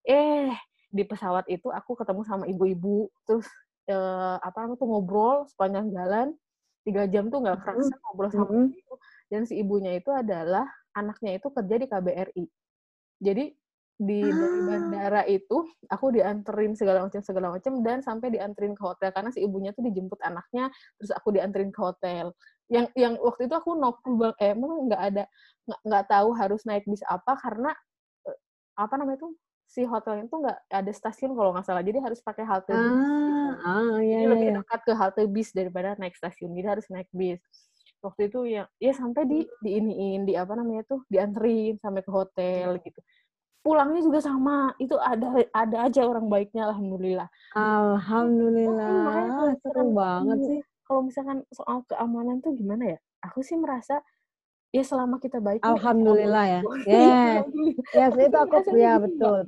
Eh 0.00 0.48
di 0.94 1.02
pesawat 1.02 1.50
itu 1.50 1.68
aku 1.74 1.98
ketemu 1.98 2.22
sama 2.22 2.44
ibu-ibu 2.46 3.10
terus 3.26 3.50
uh, 3.90 4.36
apa 4.40 4.76
tuh 4.76 4.86
ngobrol 4.88 5.44
sepanjang 5.50 5.92
jalan 5.92 6.28
tiga 6.84 7.08
jam 7.08 7.32
tuh 7.32 7.40
nggak 7.40 7.64
kerasa 7.64 7.94
mm. 7.96 8.00
ngobrol 8.04 8.30
sama 8.30 8.50
mm. 8.52 8.68
ibu 8.76 8.94
dan 9.32 9.42
si 9.48 9.54
ibunya 9.56 9.96
itu 9.96 10.12
adalah 10.12 10.68
anaknya 10.94 11.40
itu 11.40 11.48
kerja 11.50 11.74
di 11.80 11.86
KBRI. 11.90 12.44
Jadi 13.24 13.44
di 13.94 14.26
ah. 14.26 14.34
dari 14.34 14.60
bandara 14.66 15.22
itu 15.30 15.70
aku 15.86 16.10
dianterin 16.10 16.74
segala 16.74 17.06
macam 17.06 17.22
segala 17.22 17.54
macam 17.54 17.78
dan 17.86 18.02
sampai 18.02 18.34
dianterin 18.34 18.74
ke 18.74 18.82
hotel 18.82 19.14
karena 19.14 19.30
si 19.30 19.46
ibunya 19.46 19.70
tuh 19.70 19.86
dijemput 19.86 20.18
anaknya 20.26 20.66
terus 20.98 21.14
aku 21.14 21.30
dianterin 21.30 21.70
ke 21.70 21.78
hotel 21.78 22.34
yang 22.66 22.90
yang 22.98 23.14
waktu 23.22 23.46
itu 23.46 23.54
aku 23.54 23.78
nopal 23.78 24.34
eh 24.42 24.50
emang 24.50 24.90
nggak 24.90 24.98
ada 24.98 25.24
nggak 25.70 25.80
nggak 25.86 26.04
tahu 26.10 26.28
harus 26.34 26.66
naik 26.66 26.82
bis 26.90 27.06
apa 27.06 27.38
karena 27.38 27.70
eh, 28.26 28.38
apa 28.74 28.94
namanya 28.98 29.30
tuh 29.30 29.32
si 29.74 29.82
hotelnya 29.82 30.30
tuh 30.30 30.38
nggak 30.46 30.58
ada 30.70 30.92
stasiun 30.94 31.34
kalau 31.34 31.50
nggak 31.50 31.66
salah. 31.66 31.82
Jadi 31.82 31.98
harus 31.98 32.22
pakai 32.22 32.46
halte 32.46 32.70
ah, 32.70 32.78
bis. 32.78 32.94
Gitu. 32.94 33.50
ah, 33.66 33.98
iya, 33.98 34.18
jadi 34.22 34.22
iya, 34.22 34.30
lebih 34.30 34.48
iya. 34.54 34.56
dekat 34.62 34.80
ke 34.86 34.92
halte 34.94 35.22
bis 35.26 35.50
daripada 35.50 35.98
naik 35.98 36.14
stasiun. 36.14 36.54
Jadi 36.54 36.66
harus 36.70 36.86
naik 36.94 37.10
bis. 37.10 37.42
Waktu 37.98 38.30
itu 38.30 38.40
ya 38.46 38.70
ya 38.78 38.92
sampai 38.94 39.26
di 39.26 39.42
di 39.58 39.70
iniin 39.82 40.22
di 40.22 40.38
apa 40.38 40.54
namanya 40.54 40.86
tuh 40.86 41.02
dianterin 41.10 41.82
sampai 41.82 42.06
ke 42.06 42.10
hotel 42.14 42.78
gitu. 42.86 43.02
Pulangnya 43.66 43.98
juga 43.98 44.22
sama. 44.22 44.70
Itu 44.78 44.94
ada 45.02 45.42
ada 45.50 45.76
aja 45.90 46.06
orang 46.06 46.30
baiknya 46.30 46.70
alhamdulillah. 46.70 47.26
Alhamdulillah. 47.58 48.94
Oh, 49.42 49.50
seru 49.58 49.90
banget 49.90 50.38
sih. 50.46 50.60
Kalau 50.84 51.00
misalkan 51.02 51.42
soal 51.50 51.82
keamanan 51.90 52.38
tuh 52.38 52.54
gimana 52.54 52.94
ya? 52.94 52.98
Aku 53.26 53.40
sih 53.42 53.56
merasa 53.56 54.04
ya 54.74 54.82
selama 54.82 55.22
kita 55.22 55.38
baik 55.38 55.62
alhamdulillah 55.62 56.44
ya. 56.58 56.60
Ya. 56.90 57.46
Ya 57.94 58.06
itu 58.10 58.36
aku 58.36 58.74
ya 58.74 58.98
betul. 58.98 59.46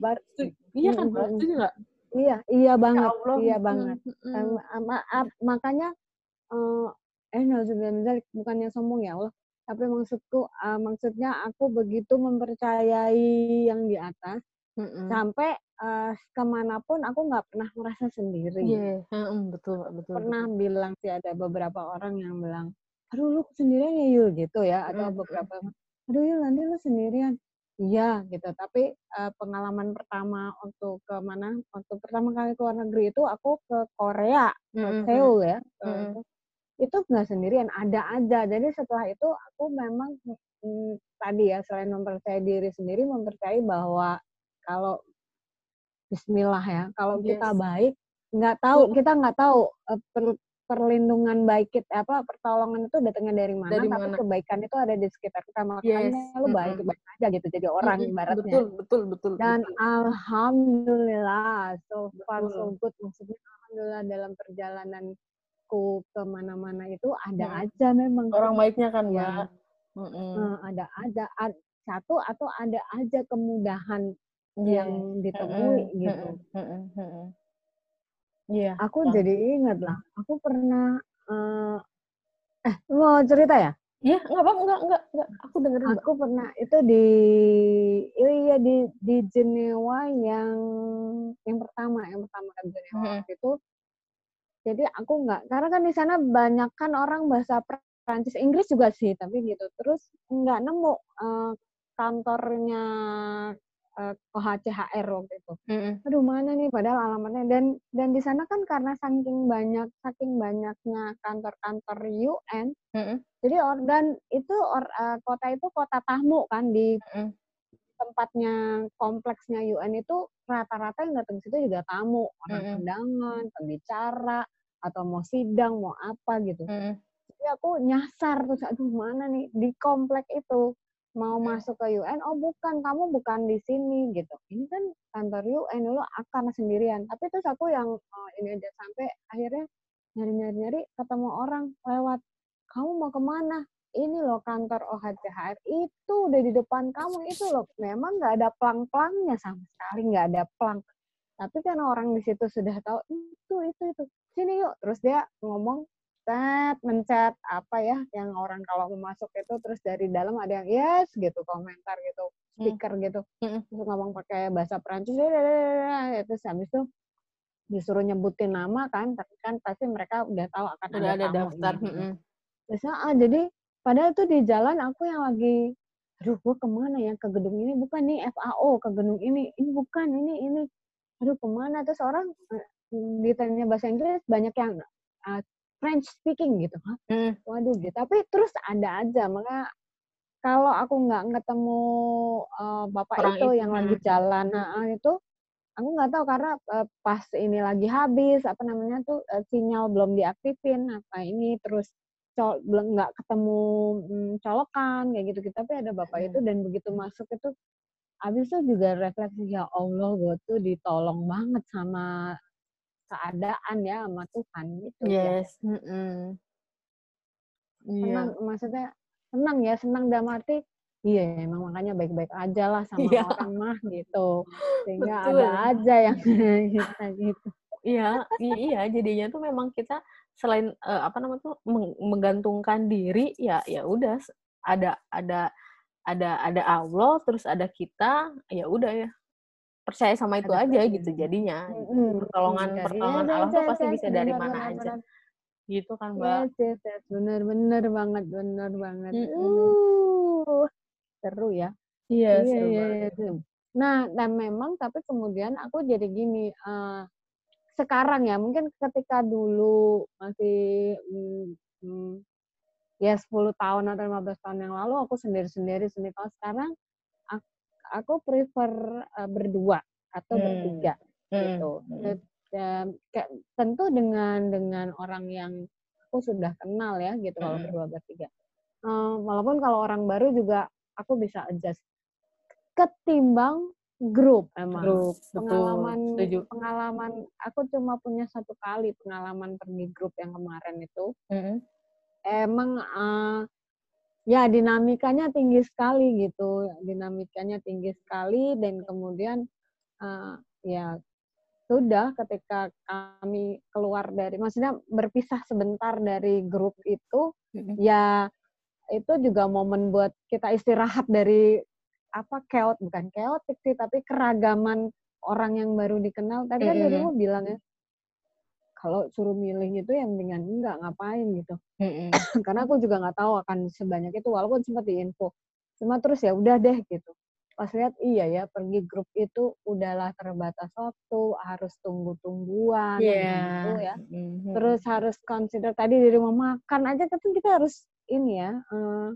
Iya 0.71 0.91
kan 0.95 1.07
nggak? 1.11 1.75
Iya 2.15 2.37
iya 2.47 2.73
ya 2.73 2.75
banget. 2.79 3.11
Iya 3.43 3.57
banget. 3.59 3.99
Makanya 5.43 5.89
eh 7.35 7.43
nauzubillah 7.43 8.23
bukannya 8.31 8.71
sombong 8.71 9.03
ya 9.03 9.19
Allah. 9.19 9.35
Tapi 9.67 9.83
maksudku 9.91 10.47
uh, 10.47 10.79
maksudnya 10.79 11.43
aku 11.43 11.75
begitu 11.75 12.15
mempercayai 12.15 13.67
yang 13.67 13.91
di 13.91 13.99
atas 13.99 14.39
mm-hmm. 14.79 15.11
sampai 15.11 15.59
uh, 15.83 16.15
ke 16.15 16.43
mana 16.47 16.79
pun 16.87 17.03
aku 17.03 17.27
nggak 17.27 17.51
pernah 17.51 17.69
merasa 17.75 18.07
sendiri. 18.15 18.63
Iya, 18.63 19.03
yeah. 19.11 19.27
mm, 19.27 19.51
betul 19.51 19.91
betul. 19.91 20.23
Pernah 20.23 20.47
betul. 20.47 20.59
bilang 20.63 20.93
sih 21.03 21.11
ada 21.11 21.35
beberapa 21.35 21.99
orang 21.99 22.15
yang 22.15 22.39
bilang, 22.39 22.71
aduh 23.17 23.41
lu 23.41 23.43
sendirian 23.57 23.97
ya 23.97 24.07
Yul 24.13 24.29
gitu 24.37 24.61
ya, 24.61 24.93
atau 24.93 25.09
beberapa, 25.09 25.55
aduh 26.13 26.23
Yul 26.23 26.39
nanti 26.45 26.61
lu 26.69 26.77
sendirian. 26.77 27.35
Iya 27.77 28.25
gitu, 28.33 28.49
tapi 28.57 28.93
uh, 29.21 29.33
pengalaman 29.37 29.93
pertama 29.93 30.53
untuk 30.65 31.01
ke 31.05 31.17
mana? 31.21 31.57
Waktu 31.73 31.93
pertama 32.01 32.33
kali 32.33 32.57
ke 32.57 32.61
luar 32.61 32.77
negeri 32.77 33.13
itu 33.13 33.21
aku 33.25 33.61
ke 33.69 33.79
Korea, 33.97 34.49
ke 34.73 34.89
Seoul 35.05 35.45
ya. 35.45 35.59
Mm-hmm 35.81 36.25
itu 36.77 36.97
nggak 37.09 37.27
sendirian 37.29 37.73
ada 37.73 38.05
aja 38.13 38.45
jadi 38.45 38.69
setelah 38.69 39.09
itu 39.09 39.25
aku 39.25 39.73
memang 39.73 40.13
hmm, 40.61 41.01
tadi 41.17 41.49
ya 41.49 41.65
selain 41.65 41.89
mempercayai 41.89 42.45
diri 42.45 42.69
sendiri 42.69 43.09
mempercayai 43.09 43.65
bahwa 43.65 44.21
kalau 44.65 45.01
Bismillah 46.13 46.65
ya 46.69 46.85
kalau 46.95 47.19
yes. 47.25 47.35
kita 47.35 47.51
baik 47.57 47.93
nggak 48.31 48.57
tahu 48.61 48.81
kita 48.93 49.11
nggak 49.17 49.37
tahu 49.41 49.73
uh, 49.89 49.99
perlindungan 50.67 51.47
baik 51.47 51.71
kita 51.71 52.03
apa 52.03 52.27
pertolongan 52.27 52.91
itu 52.91 52.99
datangnya 52.99 53.47
dari 53.47 53.55
mana 53.55 53.71
dari 53.71 53.87
tapi 53.87 54.07
mana? 54.11 54.19
kebaikan 54.19 54.59
itu 54.67 54.77
ada 54.77 54.95
di 54.99 55.07
sekitar 55.07 55.43
kita 55.47 55.63
makanya 55.63 56.11
yes. 56.11 56.39
lu 56.43 56.49
baik 56.51 56.83
baik 56.83 57.03
aja 57.17 57.27
gitu 57.31 57.47
jadi 57.55 57.67
orang 57.71 57.99
mm-hmm. 58.03 58.15
ibaratnya 58.15 58.43
betul 58.43 58.65
betul 58.75 59.03
betul 59.07 59.33
dan 59.39 59.63
betul. 59.63 59.79
alhamdulillah 59.79 61.79
so 61.87 62.11
far 62.27 62.43
so 62.51 62.75
good 62.83 62.95
maksudnya 62.99 63.39
alhamdulillah 63.39 64.03
dalam 64.11 64.33
perjalanan 64.35 65.05
aku 65.67 66.07
ke 66.15 66.23
mana-mana 66.23 66.87
itu 66.87 67.11
ada 67.27 67.47
hmm. 67.51 67.61
aja 67.67 67.89
memang 67.91 68.31
orang 68.31 68.55
baiknya 68.55 68.95
kan 68.95 69.11
ya 69.11 69.51
hmm. 69.99 70.63
ada 70.63 70.87
ada 71.03 71.27
ad, 71.43 71.59
satu 71.83 72.23
atau 72.23 72.47
ada 72.55 72.79
aja 72.95 73.27
kemudahan 73.27 74.15
yeah. 74.63 74.87
yang 74.87 75.19
ditemui 75.27 75.91
hmm. 75.91 75.99
gitu 76.07 76.29
hmm. 76.55 76.87
Hmm. 76.95 77.27
Yeah. 78.47 78.79
aku 78.79 79.11
jadi 79.11 79.59
ingat 79.59 79.83
lah 79.83 79.99
aku 80.15 80.39
pernah 80.39 81.03
uh, 81.27 81.79
eh 82.63 82.77
mau 82.95 83.19
cerita 83.27 83.55
ya 83.59 83.73
Iya, 84.05 84.23
enggak 84.23 84.43
apa 84.45 84.53
enggak 84.61 84.81
enggak 84.87 85.03
enggak. 85.09 85.29
Aku 85.49 85.57
dengerin. 85.65 85.89
Aku 85.99 86.11
mbak. 86.15 86.21
pernah 86.21 86.49
itu 86.61 86.77
di 86.85 87.07
oh 88.23 88.31
iya 88.45 88.57
di 88.61 88.77
di 89.03 89.17
Jenewa 89.33 89.99
yang 90.13 90.55
yang 91.43 91.59
pertama, 91.59 92.05
yang 92.07 92.21
pertama 92.29 92.49
kan 92.55 92.65
Jenewa 92.71 93.03
hmm. 93.19 93.35
itu 93.35 93.51
jadi 94.67 94.83
aku 94.99 95.13
nggak, 95.23 95.43
karena 95.47 95.69
kan 95.71 95.83
di 95.87 95.93
sana 95.95 96.15
banyak 96.19 96.71
kan 96.75 96.91
orang 96.99 97.31
bahasa 97.31 97.63
Prancis, 98.03 98.35
Inggris 98.35 98.67
juga 98.67 98.91
sih, 98.91 99.15
tapi 99.15 99.43
gitu. 99.47 99.63
Terus 99.79 100.03
nggak 100.27 100.59
nemu 100.59 100.93
uh, 101.23 101.53
kantornya 101.95 102.85
uh, 103.99 104.13
eh, 104.13 104.37
OHCHR 104.37 105.07
waktu 105.09 105.35
itu. 105.41 105.53
Mm-hmm. 105.69 105.93
Aduh 106.07 106.23
mana 106.23 106.51
nih 106.55 106.69
padahal 106.69 106.99
alamatnya 107.11 107.45
dan 107.49 107.65
dan 107.93 108.09
di 108.13 108.21
sana 108.21 108.45
kan 108.47 108.63
karena 108.69 108.93
saking 109.01 109.49
banyak 109.49 109.89
saking 110.05 110.37
banyaknya 110.37 111.03
kantor-kantor 111.25 111.99
UN. 112.07 112.67
Mm-hmm. 112.93 113.17
Jadi 113.45 113.57
organ 113.61 114.05
itu 114.33 114.57
or, 114.57 114.85
uh, 114.97 115.17
kota 115.25 115.47
itu 115.53 115.67
kota 115.73 115.99
tamu 116.05 116.45
kan 116.49 116.71
di 116.71 116.97
mm-hmm. 117.01 117.31
tempatnya 117.97 118.55
kompleksnya 119.01 119.61
UN 119.65 119.97
itu 119.97 120.29
rata-rata 120.47 121.03
yang 121.03 121.17
datang 121.19 121.41
situ 121.43 121.57
juga 121.67 121.83
tamu, 121.89 122.29
orang 122.47 122.61
mm-hmm. 122.63 122.77
undangan, 122.79 123.45
pembicara, 123.57 124.41
atau 124.87 125.03
mau 125.03 125.23
sidang 125.27 125.83
mau 125.83 125.95
apa 125.99 126.39
gitu 126.47 126.63
mm. 126.63 126.95
jadi 127.33 127.45
aku 127.59 127.83
nyasar 127.83 128.47
terus 128.47 128.63
aduh 128.63 128.91
mana 128.91 129.27
nih 129.27 129.51
di 129.51 129.75
komplek 129.75 130.29
itu 130.31 130.77
mau 131.17 131.41
mm. 131.41 131.45
masuk 131.49 131.75
ke 131.81 131.97
UN 131.97 132.21
oh 132.23 132.37
bukan 132.37 132.85
kamu 132.85 133.09
bukan 133.11 133.49
di 133.49 133.57
sini 133.65 134.13
gitu. 134.13 134.37
Ini 134.53 134.65
kan 134.69 134.83
kantor 135.17 135.45
UN 135.49 135.81
dulu 135.83 136.03
akan 136.05 136.53
sendirian. 136.53 137.09
Tapi 137.09 137.25
terus 137.33 137.47
aku 137.49 137.73
yang 137.73 137.89
oh, 137.97 138.29
ini 138.39 138.55
aja 138.55 138.69
sampai 138.77 139.07
akhirnya 139.33 139.65
nyari 140.17 140.33
nyari 140.37 140.57
nyari 140.61 140.81
ketemu 140.95 141.29
orang 141.33 141.65
lewat. 141.89 142.21
Kamu 142.69 142.91
mau 143.01 143.09
ke 143.09 143.21
mana 143.21 143.65
ini 143.97 144.19
loh 144.21 144.45
kantor 144.45 144.85
OHCHR 144.85 145.57
itu 145.65 146.15
udah 146.29 146.41
di 146.45 146.53
depan 146.53 146.93
kamu 146.93 147.33
itu 147.33 147.49
loh. 147.49 147.65
Memang 147.81 148.21
nggak 148.21 148.33
ada 148.37 148.49
plang-plangnya 148.61 149.41
sama 149.41 149.65
sekali 149.65 150.13
nggak 150.13 150.27
ada 150.37 150.43
plang. 150.61 150.85
Tapi 151.37 151.59
kan 151.65 151.81
orang 151.81 152.13
di 152.13 152.21
situ 152.21 152.45
sudah 152.45 152.77
tahu 152.85 153.01
itu 153.09 153.57
itu 153.73 153.83
itu. 153.89 154.03
Sini 154.37 154.61
yuk. 154.61 154.77
Terus 154.85 154.99
dia 155.01 155.25
ngomong 155.41 155.89
chat 156.27 156.77
mencet 156.83 157.33
apa 157.47 157.77
ya 157.81 157.99
yang 158.13 158.35
orang 158.35 158.61
kalau 158.67 158.91
mau 158.93 159.15
masuk 159.15 159.31
itu 159.33 159.55
terus 159.63 159.79
dari 159.81 160.11
dalam 160.11 160.35
ada 160.37 160.61
yang 160.61 160.69
yes 160.69 161.09
gitu 161.15 161.41
komentar 161.47 161.95
gitu 162.03 162.27
Hmm. 162.57 162.73
speaker 162.73 162.93
gitu 162.97 163.21
Mm-mm. 163.45 163.61
terus 163.69 163.85
ngomong 163.85 164.17
pakai 164.17 164.49
bahasa 164.49 164.81
Perancis 164.81 165.13
ya, 165.13 165.29
terus 166.25 166.41
habis 166.49 166.65
itu 166.73 166.89
disuruh 167.69 168.01
nyebutin 168.01 168.57
nama 168.57 168.89
kan 168.89 169.13
tapi 169.13 169.37
kan 169.45 169.61
pasti 169.61 169.85
mereka 169.85 170.25
udah 170.25 170.49
tahu 170.49 170.65
akan 170.65 170.89
Udah 170.89 171.13
ada 171.21 171.27
tamu 171.29 171.37
daftar. 171.37 171.75
ini, 171.77 171.85
gitu. 171.85 172.01
mm-mm. 172.01 172.13
Terus, 172.67 172.83
ah, 172.89 173.13
jadi 173.13 173.41
padahal 173.85 174.11
tuh 174.17 174.25
di 174.25 174.39
jalan 174.49 174.77
aku 174.81 175.03
yang 175.05 175.21
lagi 175.21 175.57
aduh 176.17 176.41
gue 176.41 176.55
ke 176.57 176.65
mana 176.65 176.97
ya 176.97 177.13
ke 177.21 177.29
gedung 177.29 177.61
ini 177.61 177.77
bukan 177.77 178.01
nih 178.09 178.19
FAO 178.33 178.71
ke 178.81 178.89
gedung 178.89 179.21
ini 179.21 179.53
ini 179.61 179.71
bukan 179.77 180.09
ini 180.17 180.35
ini 180.49 180.63
aduh 181.21 181.37
ke 181.37 181.47
mana 181.53 181.85
terus 181.85 182.01
orang 182.01 182.25
eh, 182.57 182.65
ditanya 183.21 183.69
bahasa 183.69 183.93
Inggris 183.93 184.25
banyak 184.25 184.57
yang 184.57 184.81
uh, 185.29 185.41
French 185.79 186.07
speaking 186.09 186.61
gitu 186.63 186.77
Hah? 186.83 186.97
Mm. 187.13 187.33
waduh 187.45 187.75
gitu 187.79 187.95
tapi 187.95 188.23
terus 188.33 188.53
ada 188.67 189.05
aja 189.05 189.29
maka 189.29 189.71
kalau 190.45 190.71
aku 190.71 190.95
nggak 191.11 191.43
ketemu 191.43 191.81
uh, 192.55 192.87
bapak 192.93 193.19
Orang 193.19 193.35
itu 193.35 193.49
itu, 193.51 193.59
yang 193.59 193.71
lagi 193.75 193.97
hmm. 193.99 194.05
jalan 194.05 194.47
nah, 194.55 194.87
itu 194.87 195.13
aku 195.77 195.89
nggak 195.93 196.11
tahu 196.15 196.25
karena 196.25 196.51
uh, 196.73 196.87
pas 197.03 197.23
ini 197.37 197.59
lagi 197.61 197.87
habis 197.91 198.47
apa 198.47 198.63
namanya 198.63 199.03
tuh 199.05 199.21
uh, 199.27 199.43
sinyal 199.53 199.93
belum 199.93 200.17
diaktifin 200.17 200.89
apa 200.89 201.17
ini 201.27 201.59
terus 201.61 201.91
col 202.37 202.61
belum 202.63 202.97
nggak 202.97 203.11
ketemu 203.17 203.61
mm, 204.05 204.33
colokan 204.45 205.03
kayak 205.17 205.25
gitu 205.33 205.39
gitu 205.49 205.57
tapi 205.57 205.73
ada 205.81 205.91
bapak 205.97 206.19
Hmm. 206.21 206.29
itu 206.29 206.39
dan 206.45 206.57
begitu 206.61 206.89
masuk 206.93 207.27
itu 207.33 207.49
habis 208.21 208.49
itu 208.49 208.77
juga 208.77 208.97
refleksi 208.97 209.57
ya 209.57 209.65
Allah 209.73 210.11
gue 210.17 210.35
tuh 210.45 210.59
ditolong 210.61 211.25
banget 211.29 211.65
sama 211.69 212.37
keadaan 213.07 213.77
ya 213.83 213.97
sama 214.05 214.23
Tuhan 214.31 214.67
gitu 214.83 215.03
ya 215.07 215.23
Yes. 215.41 215.49
mm-mm. 215.61 216.37
Iya. 217.87 218.03
senang 218.03 218.29
maksudnya 218.43 218.87
senang 219.31 219.57
ya 219.63 219.75
senang 219.79 220.05
dalam 220.11 220.27
arti 220.27 220.59
iya 221.03 221.39
emang 221.39 221.71
makanya 221.71 221.95
baik-baik 221.95 222.33
aja 222.35 222.65
lah 222.67 222.83
sama 222.85 223.07
Iya. 223.07 223.23
orang 223.25 223.53
mah 223.55 223.77
gitu 223.87 224.43
sehingga 224.83 225.17
Betul. 225.23 225.39
ada 225.39 225.49
aja 225.71 225.95
yang 226.11 226.19
kita 226.75 227.05
gitu 227.15 227.49
Iya, 227.87 228.27
iya 228.43 228.81
jadinya 228.91 229.31
tuh 229.31 229.39
memang 229.39 229.71
kita 229.71 230.03
selain 230.35 230.75
eh, 230.75 231.01
apa 231.07 231.23
namanya 231.23 231.39
tuh 231.39 231.55
meng- 231.63 231.95
menggantungkan 232.03 232.91
diri 232.91 233.31
ya 233.39 233.63
ya 233.63 233.87
udah 233.87 234.19
ada 234.67 234.99
ada 235.07 235.55
ada 236.03 236.31
ada 236.43 236.63
Allah 236.67 237.23
terus 237.23 237.47
ada 237.47 237.71
kita 237.71 238.35
ya 238.51 238.67
udah 238.67 239.07
ya 239.07 239.11
percaya 239.87 240.15
sama 240.19 240.43
itu 240.43 240.51
Ada 240.51 240.67
aja 240.67 240.81
percaya. 240.83 240.95
gitu 240.99 241.11
jadinya 241.15 241.59
Mm-mm. 241.71 242.19
pertolongan 242.27 242.69
Iya, 242.75 242.83
pertolongan 242.91 243.25
iya, 243.25 243.35
Allah 243.39 243.47
iya, 243.47 243.55
tuh 243.55 243.63
iya, 243.63 243.69
pasti 243.71 243.85
iya, 243.87 243.93
bisa 243.95 244.07
dari 244.11 244.33
mana 244.35 244.59
aja 244.67 244.93
gitu 245.67 245.93
kan 245.99 246.11
mbak 246.15 246.55
yes, 246.59 246.79
yes. 246.83 247.03
Bener, 247.11 247.41
bener 247.43 247.83
banget, 247.91 248.25
bener 248.31 248.71
banget. 248.71 249.13
Uh, 249.35 250.67
seru 251.19 251.51
ya. 251.51 251.75
iya 252.07 252.39
Iya, 252.47 252.61
iya, 252.71 252.85
iya. 253.11 253.31
Nah, 253.75 254.07
dan 254.15 254.39
memang 254.39 254.79
tapi 254.79 255.03
kemudian 255.03 255.59
aku 255.59 255.83
jadi 255.83 256.07
gini, 256.07 256.55
eh, 256.55 257.03
sekarang 257.75 258.31
ya, 258.31 258.39
mungkin 258.39 258.71
ketika 258.79 259.27
dulu 259.27 260.07
masih 260.23 260.95
mm, 261.11 261.47
mm, 261.83 262.13
ya 263.03 263.19
10 263.19 263.51
tahun 263.59 263.91
atau 263.91 264.07
15 264.07 264.39
tahun 264.41 264.71
yang 264.71 264.75
lalu 264.79 264.95
aku 265.03 265.19
sendiri-sendiri 265.19 265.91
sendiri. 265.91 266.15
Kalau 266.15 266.31
sekarang 266.41 266.71
aku, 267.91 268.21
prefer 268.21 268.71
eh, 269.05 269.29
berdua 269.29 269.79
atau 270.11 270.35
Hmm. 270.35 270.45
bertiga 270.45 270.95
Mm, 271.27 271.41
gitu. 271.43 271.71
mm. 271.85 272.01
Dan- 272.01 272.25
dan 272.47 272.85
kayak 273.11 273.29
tentu 273.53 273.91
dengan 273.91 274.39
dengan 274.49 274.95
orang 274.97 275.27
yang 275.27 275.53
aku 276.07 276.23
sudah 276.23 276.55
kenal 276.57 276.95
ya 276.97 277.19
gitu 277.19 277.35
kalau 277.35 277.59
Mm-mm. 277.59 277.67
berdua 277.69 277.87
bertiga. 277.91 278.31
Eh, 278.81 279.15
walaupun 279.19 279.59
kalau 279.59 279.83
orang 279.83 280.07
baru 280.07 280.31
juga 280.31 280.71
aku 280.95 281.19
bisa 281.19 281.43
adjust. 281.45 281.83
Ketimbang 282.73 283.73
grup 283.99 284.53
emang. 284.55 284.85
grup 284.85 285.17
betul 285.19 285.41
Pengalaman 285.43 285.99
setuju 286.15 286.39
pengalaman 286.47 287.13
aku 287.41 287.61
cuma 287.67 287.97
punya 287.97 288.29
satu 288.29 288.53
kali 288.55 288.93
pengalaman 289.01 289.57
pergi 289.57 289.89
grup 289.91 290.13
yang 290.17 290.31
kemarin 290.31 290.77
itu 290.79 291.17
Mm-mm. 291.27 291.57
emang 292.23 292.71
eh, 292.79 293.41
ya 294.27 294.51
dinamikanya 294.51 295.31
tinggi 295.31 295.63
sekali 295.63 296.27
gitu 296.27 296.67
dinamikanya 296.83 297.63
tinggi 297.63 297.95
sekali 297.95 298.59
dan 298.59 298.83
kemudian 298.83 299.47
eh, 300.03 300.35
ya 300.67 300.99
sudah 301.67 302.15
ketika 302.15 302.71
kami 302.87 303.59
keluar 303.71 304.07
dari 304.11 304.39
maksudnya 304.39 304.75
berpisah 304.87 305.43
sebentar 305.47 305.99
dari 305.99 306.43
grup 306.47 306.79
itu 306.87 307.35
Mm-mm. 307.55 307.79
ya 307.79 308.31
itu 308.91 309.13
juga 309.19 309.51
momen 309.51 309.91
buat 309.91 310.15
kita 310.31 310.55
istirahat 310.55 311.11
dari 311.11 311.59
apa 312.15 312.39
keot 312.47 312.79
bukan 312.79 313.11
keotik 313.11 313.59
sih 313.67 313.75
tapi 313.75 314.03
keragaman 314.07 314.91
orang 315.27 315.59
yang 315.59 315.75
baru 315.75 315.99
dikenal 315.99 316.47
tadi 316.47 316.67
kan 316.67 316.75
Mm-mm. 316.79 316.87
dirimu 316.87 317.11
bilang 317.19 317.45
ya 317.51 317.59
kalau 318.87 319.11
suruh 319.11 319.35
milih 319.35 319.83
itu 319.83 319.91
yang 319.91 320.15
dengan 320.15 320.47
enggak 320.47 320.79
ngapain 320.79 321.27
gitu. 321.35 321.59
Karena 322.47 322.63
aku 322.63 322.79
juga 322.79 323.03
nggak 323.03 323.19
tahu 323.19 323.33
akan 323.43 323.59
sebanyak 323.67 324.15
itu 324.15 324.29
walaupun 324.31 324.63
sempat 324.63 324.87
diinfo 324.87 325.35
cuma 325.77 325.99
terus 325.99 326.23
ya 326.23 326.31
udah 326.33 326.57
deh 326.57 326.79
gitu. 326.87 327.11
Pas 327.53 327.69
lihat 327.75 327.99
iya 327.99 328.25
ya 328.31 328.43
pergi 328.47 328.81
grup 328.87 329.11
itu 329.13 329.59
udahlah 329.67 330.15
terbatas 330.15 330.71
waktu 330.73 331.21
harus 331.43 331.75
tunggu-tungguan 331.83 333.03
Iya. 333.03 333.35
gitu 333.43 333.71
ya. 333.83 333.95
Mhm. 333.99 334.55
terus 334.55 334.81
harus 334.87 335.17
consider 335.27 335.75
tadi 335.75 335.99
dari 335.99 336.17
mau 336.17 336.31
makan 336.31 336.83
aja 336.87 337.11
kan 337.11 337.19
kita 337.19 337.59
harus 337.59 337.83
ini 338.07 338.39
ya 338.39 338.55
eh, 338.55 339.09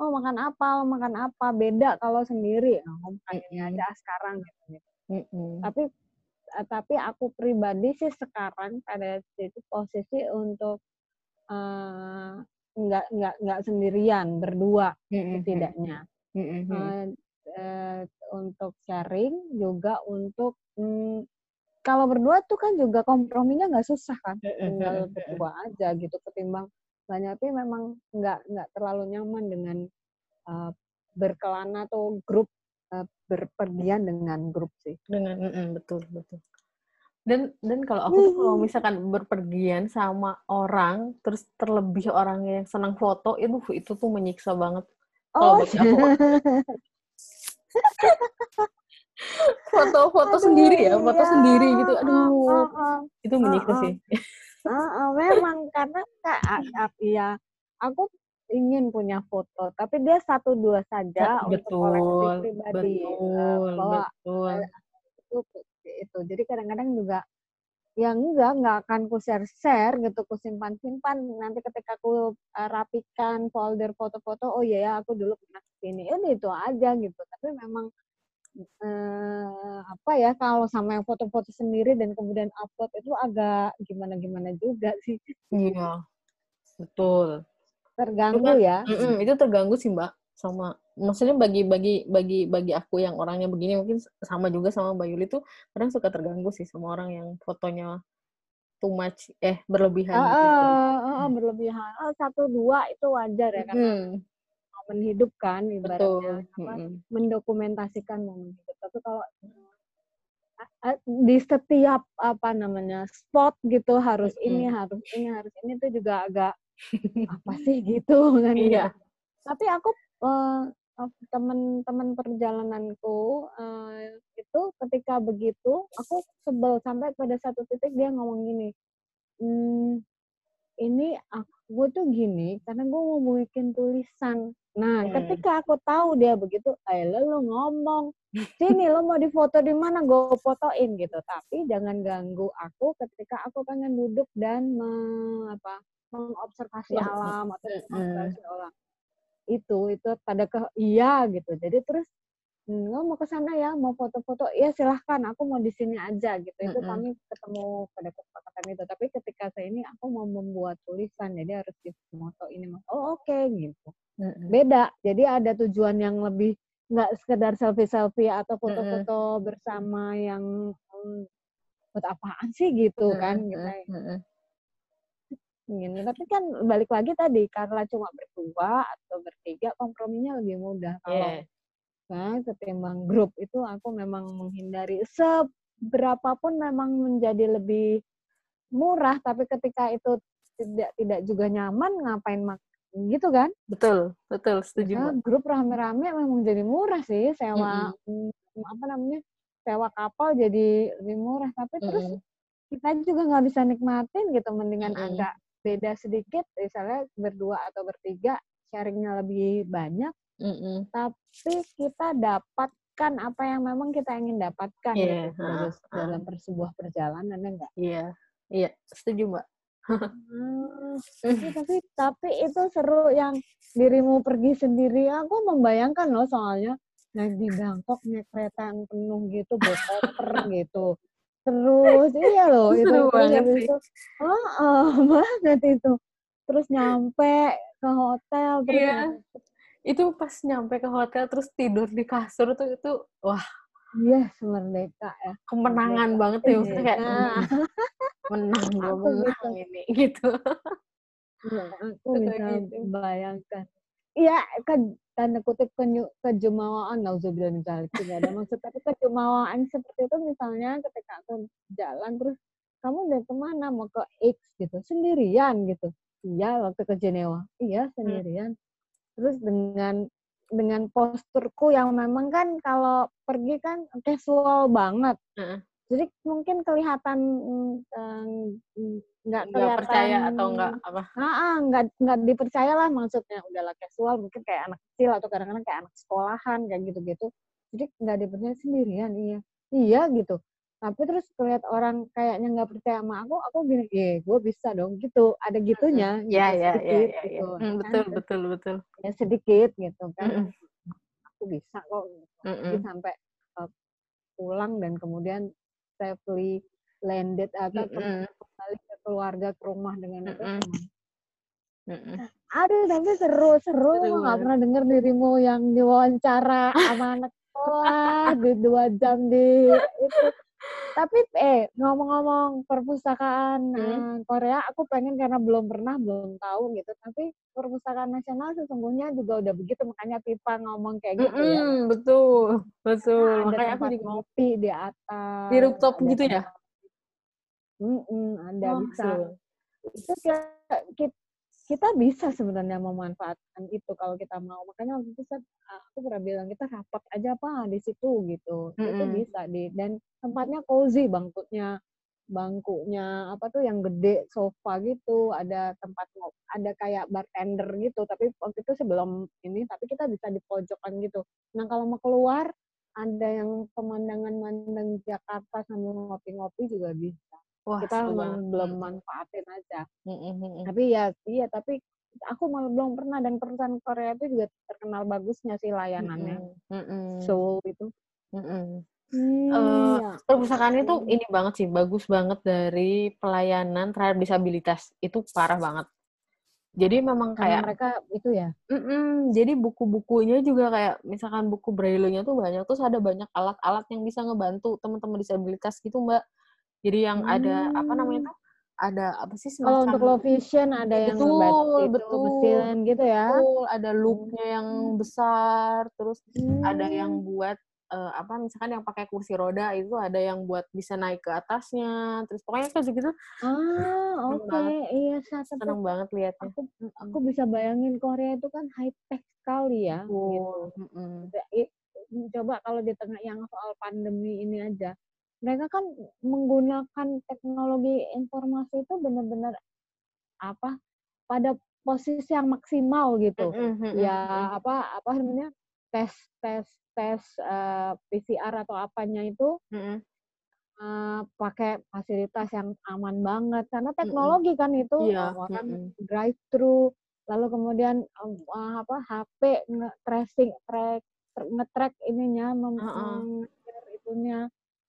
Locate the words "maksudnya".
90.94-91.34, 246.54-246.84, 282.88-283.38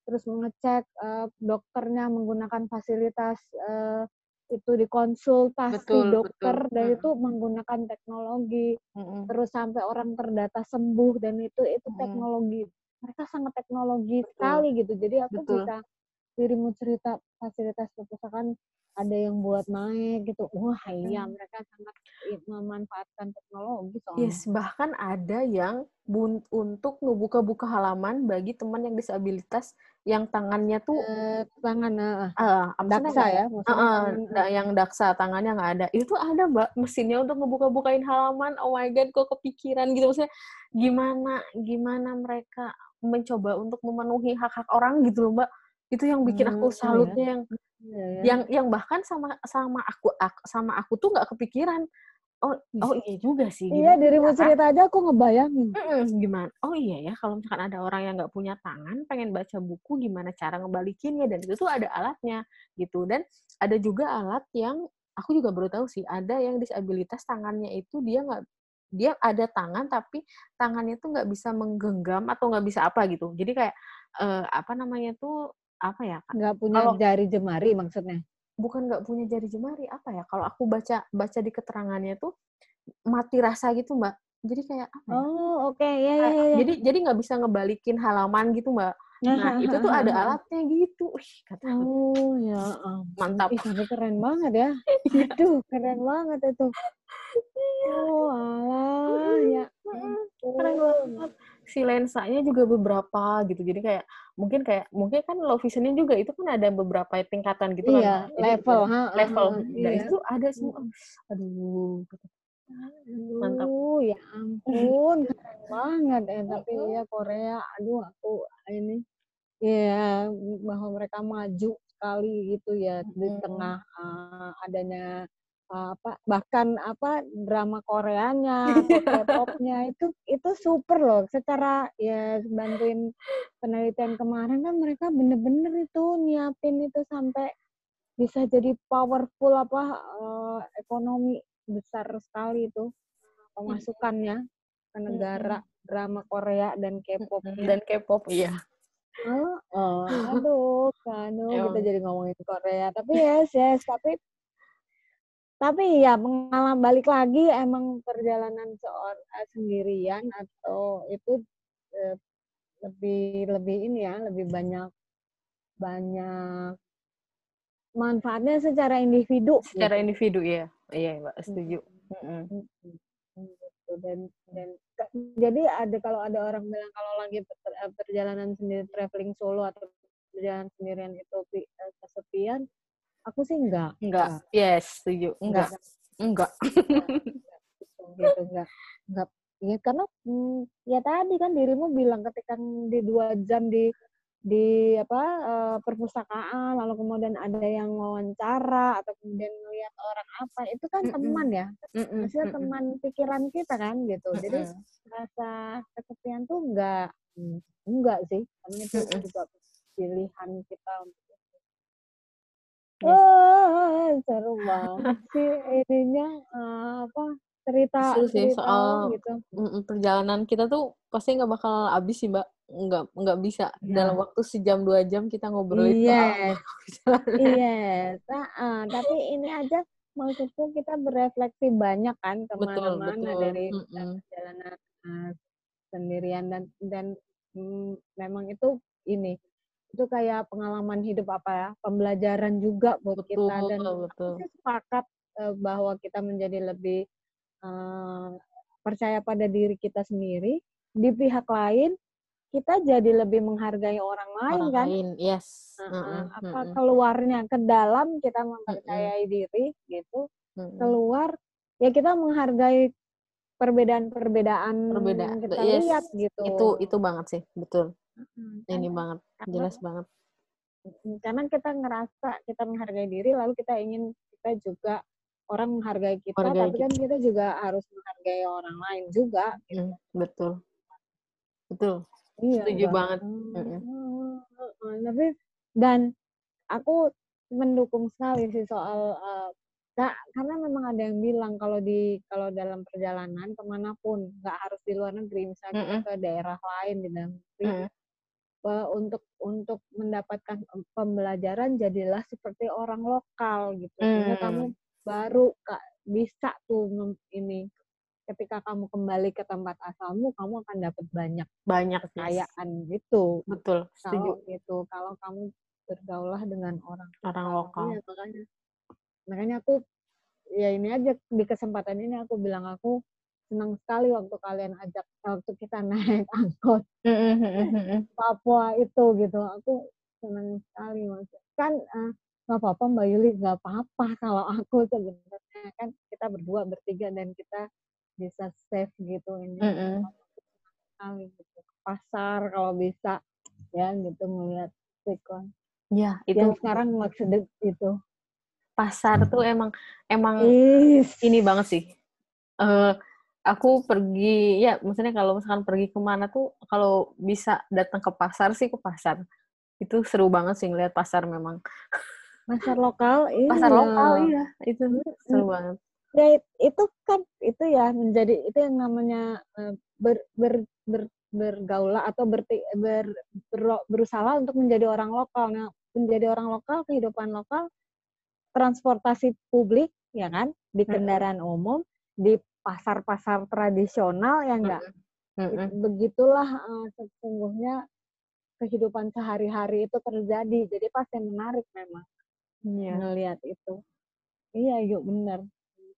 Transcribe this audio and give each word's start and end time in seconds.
terus 0.10 0.26
mengecek 0.26 0.90
eh, 0.90 1.28
dokternya 1.38 2.10
menggunakan 2.10 2.66
fasilitas 2.66 3.38
eh, 3.54 4.04
itu 4.50 4.72
dikonsultasi 4.82 5.78
Betul, 5.78 6.10
dokter 6.10 6.56
betul. 6.58 6.74
dan 6.74 6.86
Mm. 6.90 6.96
itu 6.98 7.10
menggunakan 7.14 7.80
teknologi 7.86 8.70
Mm-mm. 8.98 9.22
terus 9.30 9.50
sampai 9.54 9.86
orang 9.86 10.18
terdata 10.18 10.66
sembuh 10.66 11.14
dan 11.22 11.38
itu 11.38 11.62
itu 11.62 11.88
teknologi 11.94 12.66
mereka 13.06 13.30
sangat 13.30 13.54
teknologi 13.54 14.26
Betul. 14.26 14.34
sekali 14.34 14.68
gitu 14.74 14.92
jadi 14.98 15.30
aku 15.30 15.46
Betul. 15.46 15.54
bisa 15.62 15.76
dirimu 16.34 16.74
cerita 16.82 17.22
fasilitas 17.38 17.88
perpustakaan 17.94 18.58
ada 19.00 19.16
yang 19.16 19.40
buat 19.40 19.64
naik 19.66 20.28
gitu. 20.28 20.52
Wah 20.52 20.84
iya 20.92 21.24
Mm. 21.24 21.32
mereka 21.40 21.58
sangat 21.64 21.96
memanfaatkan 22.46 23.28
teknologi 23.32 23.98
soalnya. 24.04 24.22
Yes, 24.28 24.40
bahkan 24.44 24.92
ada 24.94 25.40
yang 25.42 25.76
bun- 26.04 26.44
untuk 26.52 27.00
ngebuka-buka 27.00 27.64
halaman 27.64 28.28
bagi 28.28 28.52
teman 28.52 28.84
yang 28.84 28.96
disabilitas 29.00 29.72
yang 30.04 30.28
tangannya 30.28 30.80
tuh 30.84 31.00
Eh, 31.00 31.44
tangan 31.64 31.94
eh 31.96 32.32
maksudnya 32.36 33.12
daksa 33.12 33.24
ya 33.30 33.46
tangan, 33.64 34.14
da- 34.32 34.50
yang 34.52 34.68
daksa 34.76 35.08
tangannya 35.16 35.52
nggak 35.56 35.72
ada. 35.80 35.88
Itu 35.96 36.14
ada 36.16 36.44
mbak 36.48 36.70
mesinnya 36.76 37.24
untuk 37.24 37.40
ngebuka-bukain 37.40 38.04
halaman. 38.04 38.60
Oh 38.60 38.76
my 38.76 38.90
god 38.92 39.12
kok 39.16 39.28
kepikiran 39.32 39.96
gitu. 39.96 40.12
Maksudnya 40.12 40.32
gimana 40.74 41.34
gimana 41.56 42.10
mereka 42.16 42.72
mencoba 43.00 43.56
untuk 43.56 43.80
memenuhi 43.84 44.36
hak-hak 44.36 44.68
orang 44.76 45.04
gitu 45.08 45.28
loh 45.30 45.32
mbak. 45.40 45.50
Itu 45.90 46.04
yang 46.06 46.22
bikin 46.28 46.48
Hmm, 46.52 46.54
aku 46.60 46.68
iya 46.68 46.76
ya. 46.76 46.80
salutnya 46.80 47.26
yang 47.38 47.42
Iya 47.80 48.04
ya. 48.12 48.22
yang 48.28 48.42
yang 48.52 48.68
bahkan 48.68 49.00
sama 49.08 49.40
sama 49.48 49.80
aku, 49.88 50.12
ak- 50.20 50.44
sama 50.44 50.76
aku 50.76 51.00
tuh 51.00 51.16
nggak 51.16 51.32
kepikiran 51.32 51.88
oh 52.40 52.56
oh 52.84 52.94
iya 53.04 53.16
juga 53.20 53.48
sih 53.52 53.68
iya 53.68 53.96
gimana 53.96 54.02
dirimu 54.04 54.28
ya, 54.28 54.32
kan? 54.32 54.40
cerita 54.40 54.64
aja 54.72 54.82
aku 54.88 54.98
ngebayangin. 55.08 55.70
Mm-mm, 55.76 56.04
gimana 56.24 56.52
oh 56.64 56.76
iya 56.76 56.98
ya 57.12 57.14
kalau 57.20 57.40
misalkan 57.40 57.62
ada 57.72 57.78
orang 57.84 58.02
yang 58.04 58.14
nggak 58.20 58.32
punya 58.32 58.56
tangan 58.64 59.04
pengen 59.08 59.32
baca 59.36 59.58
buku 59.60 59.92
gimana 60.00 60.32
cara 60.36 60.56
ngebalikinnya? 60.60 61.28
Dan 61.28 61.40
itu 61.44 61.56
tuh 61.60 61.68
ada 61.68 61.88
alatnya 61.92 62.44
gitu. 62.80 63.04
Dan 63.08 63.24
ada 63.60 63.76
juga 63.80 64.08
alat 64.12 64.44
yang 64.56 64.88
aku 65.16 65.36
juga 65.36 65.52
baru 65.52 65.68
tahu 65.68 65.86
sih 65.92 66.04
ada 66.08 66.40
yang 66.40 66.64
disabilitas 66.64 67.28
tangannya 67.28 67.76
itu 67.76 68.00
dia 68.04 68.24
nggak 68.24 68.44
dia 68.90 69.12
ada 69.22 69.46
tangan 69.46 69.86
tapi 69.86 70.24
tangannya 70.58 70.98
tuh 70.98 71.14
nggak 71.14 71.28
bisa 71.30 71.52
menggenggam 71.54 72.26
atau 72.32 72.50
nggak 72.56 72.66
bisa 72.66 72.88
apa 72.88 73.04
gitu. 73.12 73.36
Jadi 73.36 73.52
kayak 73.52 73.76
eh, 74.24 74.46
apa 74.48 74.72
namanya 74.80 75.12
tuh 75.20 75.52
apa 75.80 76.02
ya 76.04 76.18
Kak? 76.22 76.34
nggak 76.36 76.56
punya 76.56 76.80
Kalau- 76.84 76.98
jari 76.98 77.26
jemari 77.26 77.72
maksudnya? 77.74 78.20
Bukan 78.54 78.82
nggak 78.86 79.04
punya 79.04 79.24
jari 79.26 79.48
jemari 79.48 79.88
apa 79.88 80.12
ya? 80.12 80.24
Kalau 80.28 80.44
aku 80.44 80.68
baca 80.68 81.08
baca 81.10 81.40
di 81.40 81.50
keterangannya 81.50 82.20
tuh 82.20 82.36
mati 83.08 83.40
rasa 83.40 83.72
gitu 83.72 83.96
mbak. 83.96 84.14
Jadi 84.40 84.62
kayak 84.66 84.88
apa 84.88 85.08
ya? 85.08 85.16
oh 85.16 85.56
oke. 85.72 85.84
Ya 85.84 85.96
ya 85.96 86.14
Kayak- 86.20 86.36
ya, 86.36 86.44
ya. 86.44 86.56
jadi 86.60 86.74
jadi 86.84 86.98
nggak 87.08 87.18
bisa 87.18 87.34
ngebalikin 87.36 87.98
halaman 87.98 88.52
gitu 88.52 88.72
mbak. 88.72 88.96
Nah 89.20 89.60
itu 89.60 89.76
tuh 89.76 89.92
ada 89.92 90.12
alatnya 90.16 90.60
gitu. 90.64 91.12
Wih, 91.12 91.32
kata 91.44 91.76
Oh 91.76 92.36
ya 92.40 92.60
mantap. 93.16 93.52
Ih, 93.52 93.60
tapi 93.60 93.84
keren 93.84 94.16
banget 94.20 94.54
ya. 94.54 94.70
Aduh, 95.36 95.60
keren 95.68 96.00
banget 96.00 96.40
itu. 96.52 96.68
Oh, 97.90 98.30
alah, 98.30 99.38
ya. 99.42 99.66
keren 100.42 100.76
banget 100.78 101.32
si 101.70 101.86
lensanya 101.86 102.42
juga 102.42 102.66
beberapa 102.66 103.46
gitu 103.46 103.62
jadi 103.62 103.80
kayak 103.80 104.04
mungkin 104.36 104.62
kayak 104.66 104.90
mungkin 104.90 105.22
kan 105.22 105.38
low 105.38 105.62
visionnya 105.62 105.94
juga 105.94 106.18
itu 106.18 106.34
kan 106.34 106.58
ada 106.58 106.68
beberapa 106.74 107.22
tingkatan 107.30 107.78
gitu 107.78 108.02
Iya, 108.02 108.28
kan 108.34 108.42
level, 108.42 108.82
ha, 108.90 109.02
level 109.14 109.48
ha, 109.54 109.58
ha, 109.62 109.70
dan 109.78 109.94
iya. 109.94 110.02
itu 110.04 110.16
ada 110.26 110.48
semua 110.50 110.82
aduh 111.30 112.04
Mantap. 113.42 113.66
Aduh, 113.66 113.98
ya 114.06 114.18
ampun, 114.38 115.26
keren 115.26 115.60
banget 115.74 116.24
ya. 116.30 116.42
Tapi 116.46 116.72
ya 116.94 117.02
Korea, 117.10 117.58
aduh 117.82 118.06
aku 118.06 118.46
ini 118.70 119.02
ya 119.58 120.30
bahwa 120.62 120.88
mereka 120.94 121.20
maju 121.20 121.72
sekali 121.90 122.56
gitu 122.56 122.78
ya 122.78 123.02
di 123.04 123.28
Mm-mm. 123.28 123.42
tengah 123.44 123.82
uh, 124.00 124.52
adanya 124.64 125.26
apa 125.70 126.18
bahkan 126.26 126.82
apa 126.82 127.22
drama 127.30 127.86
Koreanya 127.86 128.74
K-popnya 128.90 129.86
itu 129.94 130.10
itu 130.26 130.50
super 130.58 130.98
loh. 130.98 131.22
Secara 131.30 131.86
ya 132.02 132.42
bantuin 132.42 133.14
penelitian 133.62 134.18
kemarin 134.18 134.66
kan 134.66 134.76
mereka 134.82 135.14
bener-bener 135.14 135.86
itu 135.86 136.04
nyiapin 136.26 136.82
itu 136.90 137.06
sampai 137.06 137.54
bisa 138.18 138.44
jadi 138.50 138.76
powerful 138.90 139.54
apa 139.56 139.84
uh, 140.20 140.60
ekonomi 140.76 141.40
besar 141.70 142.10
sekali 142.20 142.68
itu 142.68 142.92
pemasukannya 143.56 144.44
ke 144.90 145.00
negara 145.00 145.64
drama 145.86 146.26
Korea 146.28 146.76
dan 146.76 147.00
K-pop 147.00 147.46
dan 147.46 147.80
K-pop 147.86 148.28
iya 148.28 148.58
Oh, 149.28 149.60
oh, 149.76 150.08
aduh, 150.32 150.96
aduh, 150.96 151.52
kita 151.52 151.68
Emang. 151.76 151.84
jadi 151.84 152.00
ngomongin 152.00 152.40
Korea. 152.40 152.88
Tapi 152.96 153.14
yes, 153.20 153.52
yes, 153.52 153.84
tapi 153.84 154.16
tapi 155.60 156.00
ya 156.00 156.16
pengalaman 156.16 156.80
balik 156.80 157.04
lagi 157.06 157.52
emang 157.52 158.00
perjalanan 158.08 158.80
seorang 158.80 159.28
sendirian 159.52 160.24
atau 160.32 161.04
itu 161.12 161.44
eh, 162.00 162.16
lebih 162.80 163.52
lebih 163.60 163.78
ini 163.92 164.08
ya, 164.08 164.16
lebih 164.24 164.48
banyak 164.48 164.88
banyak 165.76 166.80
manfaatnya 167.92 168.64
secara 168.64 169.04
individu. 169.04 169.60
secara 169.68 170.00
gitu. 170.00 170.04
individu 170.08 170.40
ya 170.48 170.66
iya 170.96 171.20
mbak 171.20 171.36
setuju. 171.44 171.84
Mm-mm. 172.24 172.64
Gitu. 173.36 173.94
dan 174.00 174.20
dan 174.54 174.70
jadi 175.36 175.62
ada 175.66 175.98
kalau 176.00 176.22
ada 176.22 176.40
orang 176.40 176.64
bilang 176.70 176.92
kalau 176.94 177.14
lagi 177.20 177.42
per- 177.44 177.78
eh, 177.84 177.92
perjalanan 178.00 178.54
sendiri 178.56 178.86
traveling 178.94 179.34
solo 179.36 179.66
atau 179.66 179.90
perjalanan 180.32 180.70
sendirian 180.78 181.14
itu 181.18 181.38
pi- 181.52 181.68
eh, 181.68 181.92
kesepian 182.00 182.64
aku 183.28 183.40
sih 183.44 183.58
enggak 183.58 183.96
enggak 184.00 184.44
yes 184.52 185.02
setuju. 185.04 185.36
Enggak 185.44 185.70
enggak 186.20 186.52
gitu 188.20 188.42
enggak 188.48 188.68
enggak 189.08 189.30
ya 189.60 189.78
karena 189.84 190.04
mm, 190.24 190.60
ya 190.88 191.00
tadi 191.04 191.36
kan 191.36 191.52
dirimu 191.52 191.92
bilang 191.92 192.24
ketika 192.32 192.56
di 192.88 193.00
dua 193.04 193.36
jam 193.44 193.68
di 193.68 193.92
di 194.40 194.96
apa 194.96 195.24
eh, 195.44 195.78
perpustakaan 195.84 196.80
lalu 196.80 197.04
kemudian 197.04 197.36
ada 197.36 197.60
yang 197.60 197.92
wawancara 197.92 199.04
atau 199.04 199.12
kemudian 199.20 199.52
melihat 199.68 199.94
orang 200.00 200.30
apa 200.40 200.62
itu 200.72 200.86
kan 200.88 201.04
Mm-mm. 201.04 201.16
teman 201.20 201.48
ya. 201.52 201.68
Mm-mm, 201.92 202.20
maksudnya 202.24 202.48
mm-mm, 202.48 202.56
teman 202.56 202.84
pikiran 203.04 203.44
kita 203.52 203.76
kan 203.76 203.96
gitu. 204.08 204.30
Jadi 204.40 204.60
mm-mm. 204.64 205.12
rasa 205.12 205.52
kesepian 205.92 206.48
tuh 206.48 206.72
enggak 206.72 207.12
mm, 207.36 207.60
enggak 207.84 208.20
sih 208.32 208.42
karena 208.48 208.80
itu 208.88 208.98
juga 209.28 209.42
pilihan 210.00 210.50
kita 210.72 210.94
untuk. 211.04 211.29
Wah, 213.06 214.08
seru 214.26 214.52
banget 214.70 215.16
sih 215.32 215.50
ininya 215.80 216.26
eh, 216.56 216.94
apa 217.06 217.22
cerita 217.66 218.00
Seru 218.08 218.26
sih, 218.34 218.46
cerita 218.48 218.56
soal- 218.56 219.12
gitu 219.12 219.32
perjalanan 219.88 220.40
kita 220.50 220.64
tuh 220.72 220.96
pasti 221.12 221.30
nggak 221.36 221.52
bakal 221.54 221.74
habis 221.96 222.16
sih 222.22 222.30
mbak 222.32 222.46
nggak 222.70 223.04
nggak 223.18 223.38
bisa 223.46 223.64
Ya. 223.82 223.96
dalam 223.98 224.16
waktu 224.22 224.42
sejam 224.46 224.78
dua 224.88 225.00
jam 225.12 225.24
kita 225.34 225.46
ngobrolin 225.52 225.98
soal 226.06 226.30
yes 226.38 226.58
perjalanan. 226.86 227.56
yes 227.56 228.20
Ah, 228.30 228.48
ah, 228.58 228.80
tapi 228.94 229.16
ini 229.36 229.48
aja 229.50 229.80
maksudku 230.20 230.64
kita 230.78 230.94
berefleksi 231.06 231.68
banyak 231.74 232.16
kan 232.24 232.38
ke 232.50 232.56
mana-mana 232.60 233.30
dari 233.44 233.74
Mm-mm. 233.74 234.22
perjalanan 234.30 234.76
eh, 235.08 235.30
sendirian 235.92 236.46
dan 236.54 236.64
dan 236.84 237.06
mm, 237.58 237.98
memang 238.22 238.46
itu 238.54 238.70
ini 239.10 239.38
itu 239.90 240.04
kayak 240.06 240.46
pengalaman 240.54 241.02
hidup 241.02 241.28
apa 241.34 241.52
ya? 241.52 241.70
Pembelajaran 241.82 242.62
juga 242.62 243.02
buat 243.02 243.26
betul 243.26 243.50
kita 243.50 243.56
dan 243.66 243.80
betul 243.82 244.34
aku 244.38 244.46
sepakat 244.60 245.06
uh, 245.42 245.54
bahwa 245.58 245.98
kita 245.98 246.20
menjadi 246.22 246.74
lebih 246.74 247.10
uh, 247.66 248.38
percaya 248.86 249.20
pada 249.20 249.50
diri 249.50 249.76
kita 249.76 250.06
sendiri. 250.06 250.62
Di 250.94 251.10
pihak 251.14 251.46
lain 251.46 251.94
kita 252.50 252.82
jadi 252.82 253.12
lebih 253.26 253.46
menghargai 253.46 254.02
orang 254.02 254.32
lain 254.34 254.62
orang 254.62 254.74
kan? 254.74 254.88
lain 254.90 255.08
yes. 255.22 255.78
Uh, 255.80 255.94
Mm-mm, 255.94 256.22
apa 256.34 256.60
mm-mm, 256.66 256.74
keluarnya 256.74 257.40
ke 257.46 257.58
dalam 257.62 258.08
kita 258.22 258.42
mempercayai 258.46 259.24
diri 259.30 259.74
gitu. 259.86 260.30
Keluar 260.58 261.34
ya 261.80 261.90
kita 261.94 262.18
menghargai 262.18 262.92
perbedaan-perbedaan 263.60 264.76
Berbeda. 264.96 265.24
yang 265.36 265.40
kita 265.44 265.56
Yes. 265.62 265.82
lihat 265.86 266.04
gitu. 266.16 266.42
Itu 266.48 266.68
itu 266.80 266.96
banget 266.98 267.26
sih 267.28 267.42
betul 267.54 267.94
Mm, 268.36 268.58
ini 268.68 268.88
banget 268.90 269.20
karena- 269.36 269.54
jelas 269.54 269.76
banget 269.80 270.06
Mm, 270.80 271.16
karena 271.20 271.42
kita 271.48 271.70
ngerasa 271.76 272.30
kita 272.48 272.62
menghargai 272.64 273.08
diri 273.08 273.32
lalu 273.36 273.52
kita 273.54 273.76
ingin 273.78 274.16
kita 274.32 274.50
juga 274.64 274.96
orang 275.48 275.76
menghargai 275.76 276.24
kita 276.24 276.40
Menghargai 276.40 276.72
tapi 276.72 276.78
kan 276.80 276.92
kita 276.96 277.18
juga 277.20 277.48
harus 277.60 277.84
menghargai 277.92 278.44
orang 278.44 278.78
lain 278.80 279.04
juga 279.12 279.48
Mm, 279.68 279.92
betul 280.14 280.52
betul 281.68 281.96
iya 282.40 282.64
Setuju 282.64 282.86
Bang. 282.88 282.96
banget. 282.96 283.20
Hmm, 283.20 283.52
Mm-mm. 283.52 283.80
hmm, 283.84 284.36
hmm, 284.56 284.96
tapi 285.04 285.26
dan 285.76 286.00
aku 286.68 287.12
mendukung 287.52 288.08
sekali 288.14 288.48
sih 288.50 288.64
soal 288.64 289.16
uh, 289.16 289.50
Kak, 289.94 290.16
karena 290.32 290.56
memang 290.64 290.96
ada 290.96 291.12
yang 291.12 291.20
bilang 291.20 291.60
kalau 291.60 291.84
di 291.84 292.24
kalau 292.32 292.48
dalam 292.56 292.88
perjalanan 292.88 293.52
ke 293.52 293.64
mana 293.68 293.92
pun 294.00 294.32
nggak 294.40 294.58
harus 294.64 294.80
di 294.88 294.96
luar 294.96 295.12
negeri 295.12 295.52
misalnya 295.52 295.76
kita 295.76 295.92
Mm-mm. 295.92 296.02
ke 296.08 296.14
daerah 296.24 296.56
lain 296.56 296.96
di 297.04 297.10
dalam 297.12 297.32
negeri 297.36 297.66
Mm-mm. 297.68 297.84
eh, 297.84 297.90
untuk 298.92 299.24
untuk 299.40 299.80
mendapatkan 299.96 300.60
em, 300.76 300.82
pembelajaran 300.92 301.80
jadilah 301.80 302.24
seperti 302.28 302.68
orang 302.68 303.02
lokal 303.04 303.76
gitu. 303.80 303.96
Sehingga 304.00 304.36
Hmm. 304.36 304.44
kamu 304.44 304.64
baru 305.08 305.56
kak 305.64 305.84
bisa 306.04 306.52
tuh 306.68 306.90
ini 307.32 307.70
ketika 308.30 308.62
kamu 308.62 308.86
kembali 308.94 309.30
ke 309.34 309.42
tempat 309.42 309.74
asalmu 309.82 310.30
kamu 310.38 310.62
akan 310.62 310.78
dapat 310.86 311.06
banyak 311.10 311.48
banyak 311.66 312.02
yes. 312.04 312.12
kekayaan 312.14 312.68
gitu. 312.92 313.42
Betul 313.50 313.90
setuju. 313.98 314.38
kalau 314.38 314.46
gitu 314.46 314.76
kalau 314.92 315.14
kamu 315.18 315.42
bergaulah 315.90 316.42
dengan 316.46 316.76
orang 316.86 317.10
orang 317.26 317.48
lokal. 317.50 317.88
Iya, 317.90 318.00
makanya. 318.06 318.42
Makanya 319.26 319.56
aku 319.66 319.74
ya 320.54 320.70
ini 320.74 320.88
aja 320.94 321.12
di 321.18 321.44
kesempatan 321.46 321.98
ini 321.98 322.16
aku 322.22 322.38
bilang 322.38 322.66
aku 322.70 323.02
senang 323.50 323.76
sekali 323.82 324.14
waktu 324.14 324.36
kalian 324.40 324.74
ajak 324.78 325.06
waktu 325.26 325.52
kita 325.58 325.82
naik 325.82 326.30
angkot. 326.38 326.86
Papua 328.14 328.78
itu 328.78 329.04
gitu. 329.18 329.40
Aku 329.42 329.90
senang 330.22 330.62
sekali 330.70 331.10
mas. 331.10 331.28
Kan 331.58 331.74
eh, 331.82 332.12
nggak 332.46 332.62
apa-apa 332.62 332.84
Mbak 332.86 333.08
Yuli 333.10 333.30
nggak 333.42 333.58
apa-apa 333.60 334.06
kalau 334.22 334.46
aku 334.48 334.86
sebenarnya. 334.94 335.70
Kan 335.76 335.90
kita 336.14 336.26
berdua 336.30 336.70
bertiga 336.70 337.10
dan 337.10 337.34
kita 337.34 337.68
bisa 338.16 338.54
save 338.70 338.94
gitu. 339.02 339.42
Ini 339.42 339.60
sekali 340.94 341.26
gitu. 341.34 341.58
Ke 341.66 341.76
pasar 341.82 342.54
kalau 342.54 342.78
bisa 342.78 343.20
ya 343.74 343.94
gitu 343.94 344.26
melihat 344.26 344.74
sikon 345.06 345.54
ya 345.90 346.22
itu 346.30 346.38
yang 346.38 346.54
sekarang 346.58 346.94
maksudnya 346.94 347.46
itu. 347.66 347.98
Pasar 348.78 349.28
tuh 349.28 349.44
emang 349.44 349.74
emang 350.08 350.46
Is. 350.48 351.18
ini 351.20 351.42
banget 351.44 351.66
sih. 351.68 351.84
eh 352.60 352.94
aku 353.44 353.84
pergi 353.88 354.60
ya 354.60 354.78
maksudnya 354.84 355.16
kalau 355.16 355.40
misalkan 355.40 355.64
pergi 355.64 355.88
ke 355.90 356.00
mana 356.00 356.28
tuh 356.28 356.54
kalau 356.68 357.16
bisa 357.16 357.64
datang 357.72 358.04
ke 358.04 358.12
pasar 358.14 358.52
sih 358.56 358.68
ke 358.68 358.78
pasar. 358.80 359.24
Itu 359.80 360.04
seru 360.04 360.28
banget 360.28 360.60
sih 360.60 360.68
ngeliat 360.68 360.92
pasar 360.92 361.24
memang. 361.24 361.64
Pasar 362.46 362.76
lokal 362.76 363.30
iya. 363.40 363.50
pasar 363.50 363.72
lokal 363.72 364.12
iya. 364.28 364.44
Itu 364.68 364.84
seru 365.28 365.46
banget. 365.48 365.76
Ya 366.18 366.26
it- 366.42 366.52
itu 366.58 366.84
kan 367.06 367.22
itu 367.40 367.64
ya 367.70 367.94
menjadi 367.94 368.36
itu 368.50 368.58
yang 368.58 368.76
namanya 368.82 369.40
eh, 369.56 369.74
ber, 370.02 370.18
ber, 370.34 370.66
ber, 370.90 371.04
bergaula 371.30 372.02
atau 372.10 372.26
berti, 372.26 372.58
ber, 372.74 373.06
ber- 373.54 373.86
berusaha 373.86 374.42
untuk 374.42 374.58
menjadi 374.58 374.90
orang 374.90 375.14
lokal. 375.14 375.54
Nah 375.54 375.70
menjadi 375.94 376.34
orang 376.34 376.50
lokal 376.50 376.86
kehidupan 376.86 377.30
lokal 377.34 377.70
transportasi 378.54 379.38
publik 379.54 379.94
ya 380.10 380.30
kan 380.30 380.54
di 380.74 380.84
kendaraan 380.90 381.38
umum 381.38 381.86
di 382.18 382.38
pasar-pasar 382.62 383.48
tradisional 383.48 384.44
ya 384.46 384.56
enggak 384.60 384.84
Mm-mm. 385.40 385.72
begitulah 385.80 386.46
eh, 386.46 386.86
sesungguhnya 387.00 387.88
kehidupan 388.60 389.10
sehari-hari 389.16 389.88
itu 389.88 389.98
terjadi. 390.04 390.60
Jadi 390.68 390.88
pasti 390.92 391.18
menarik 391.24 391.66
memang 391.72 392.06
Iya, 392.60 392.92
ngelihat 393.00 393.40
itu. 393.48 393.80
Iya 394.52 394.84
yuk 394.84 395.08
bener. 395.08 395.48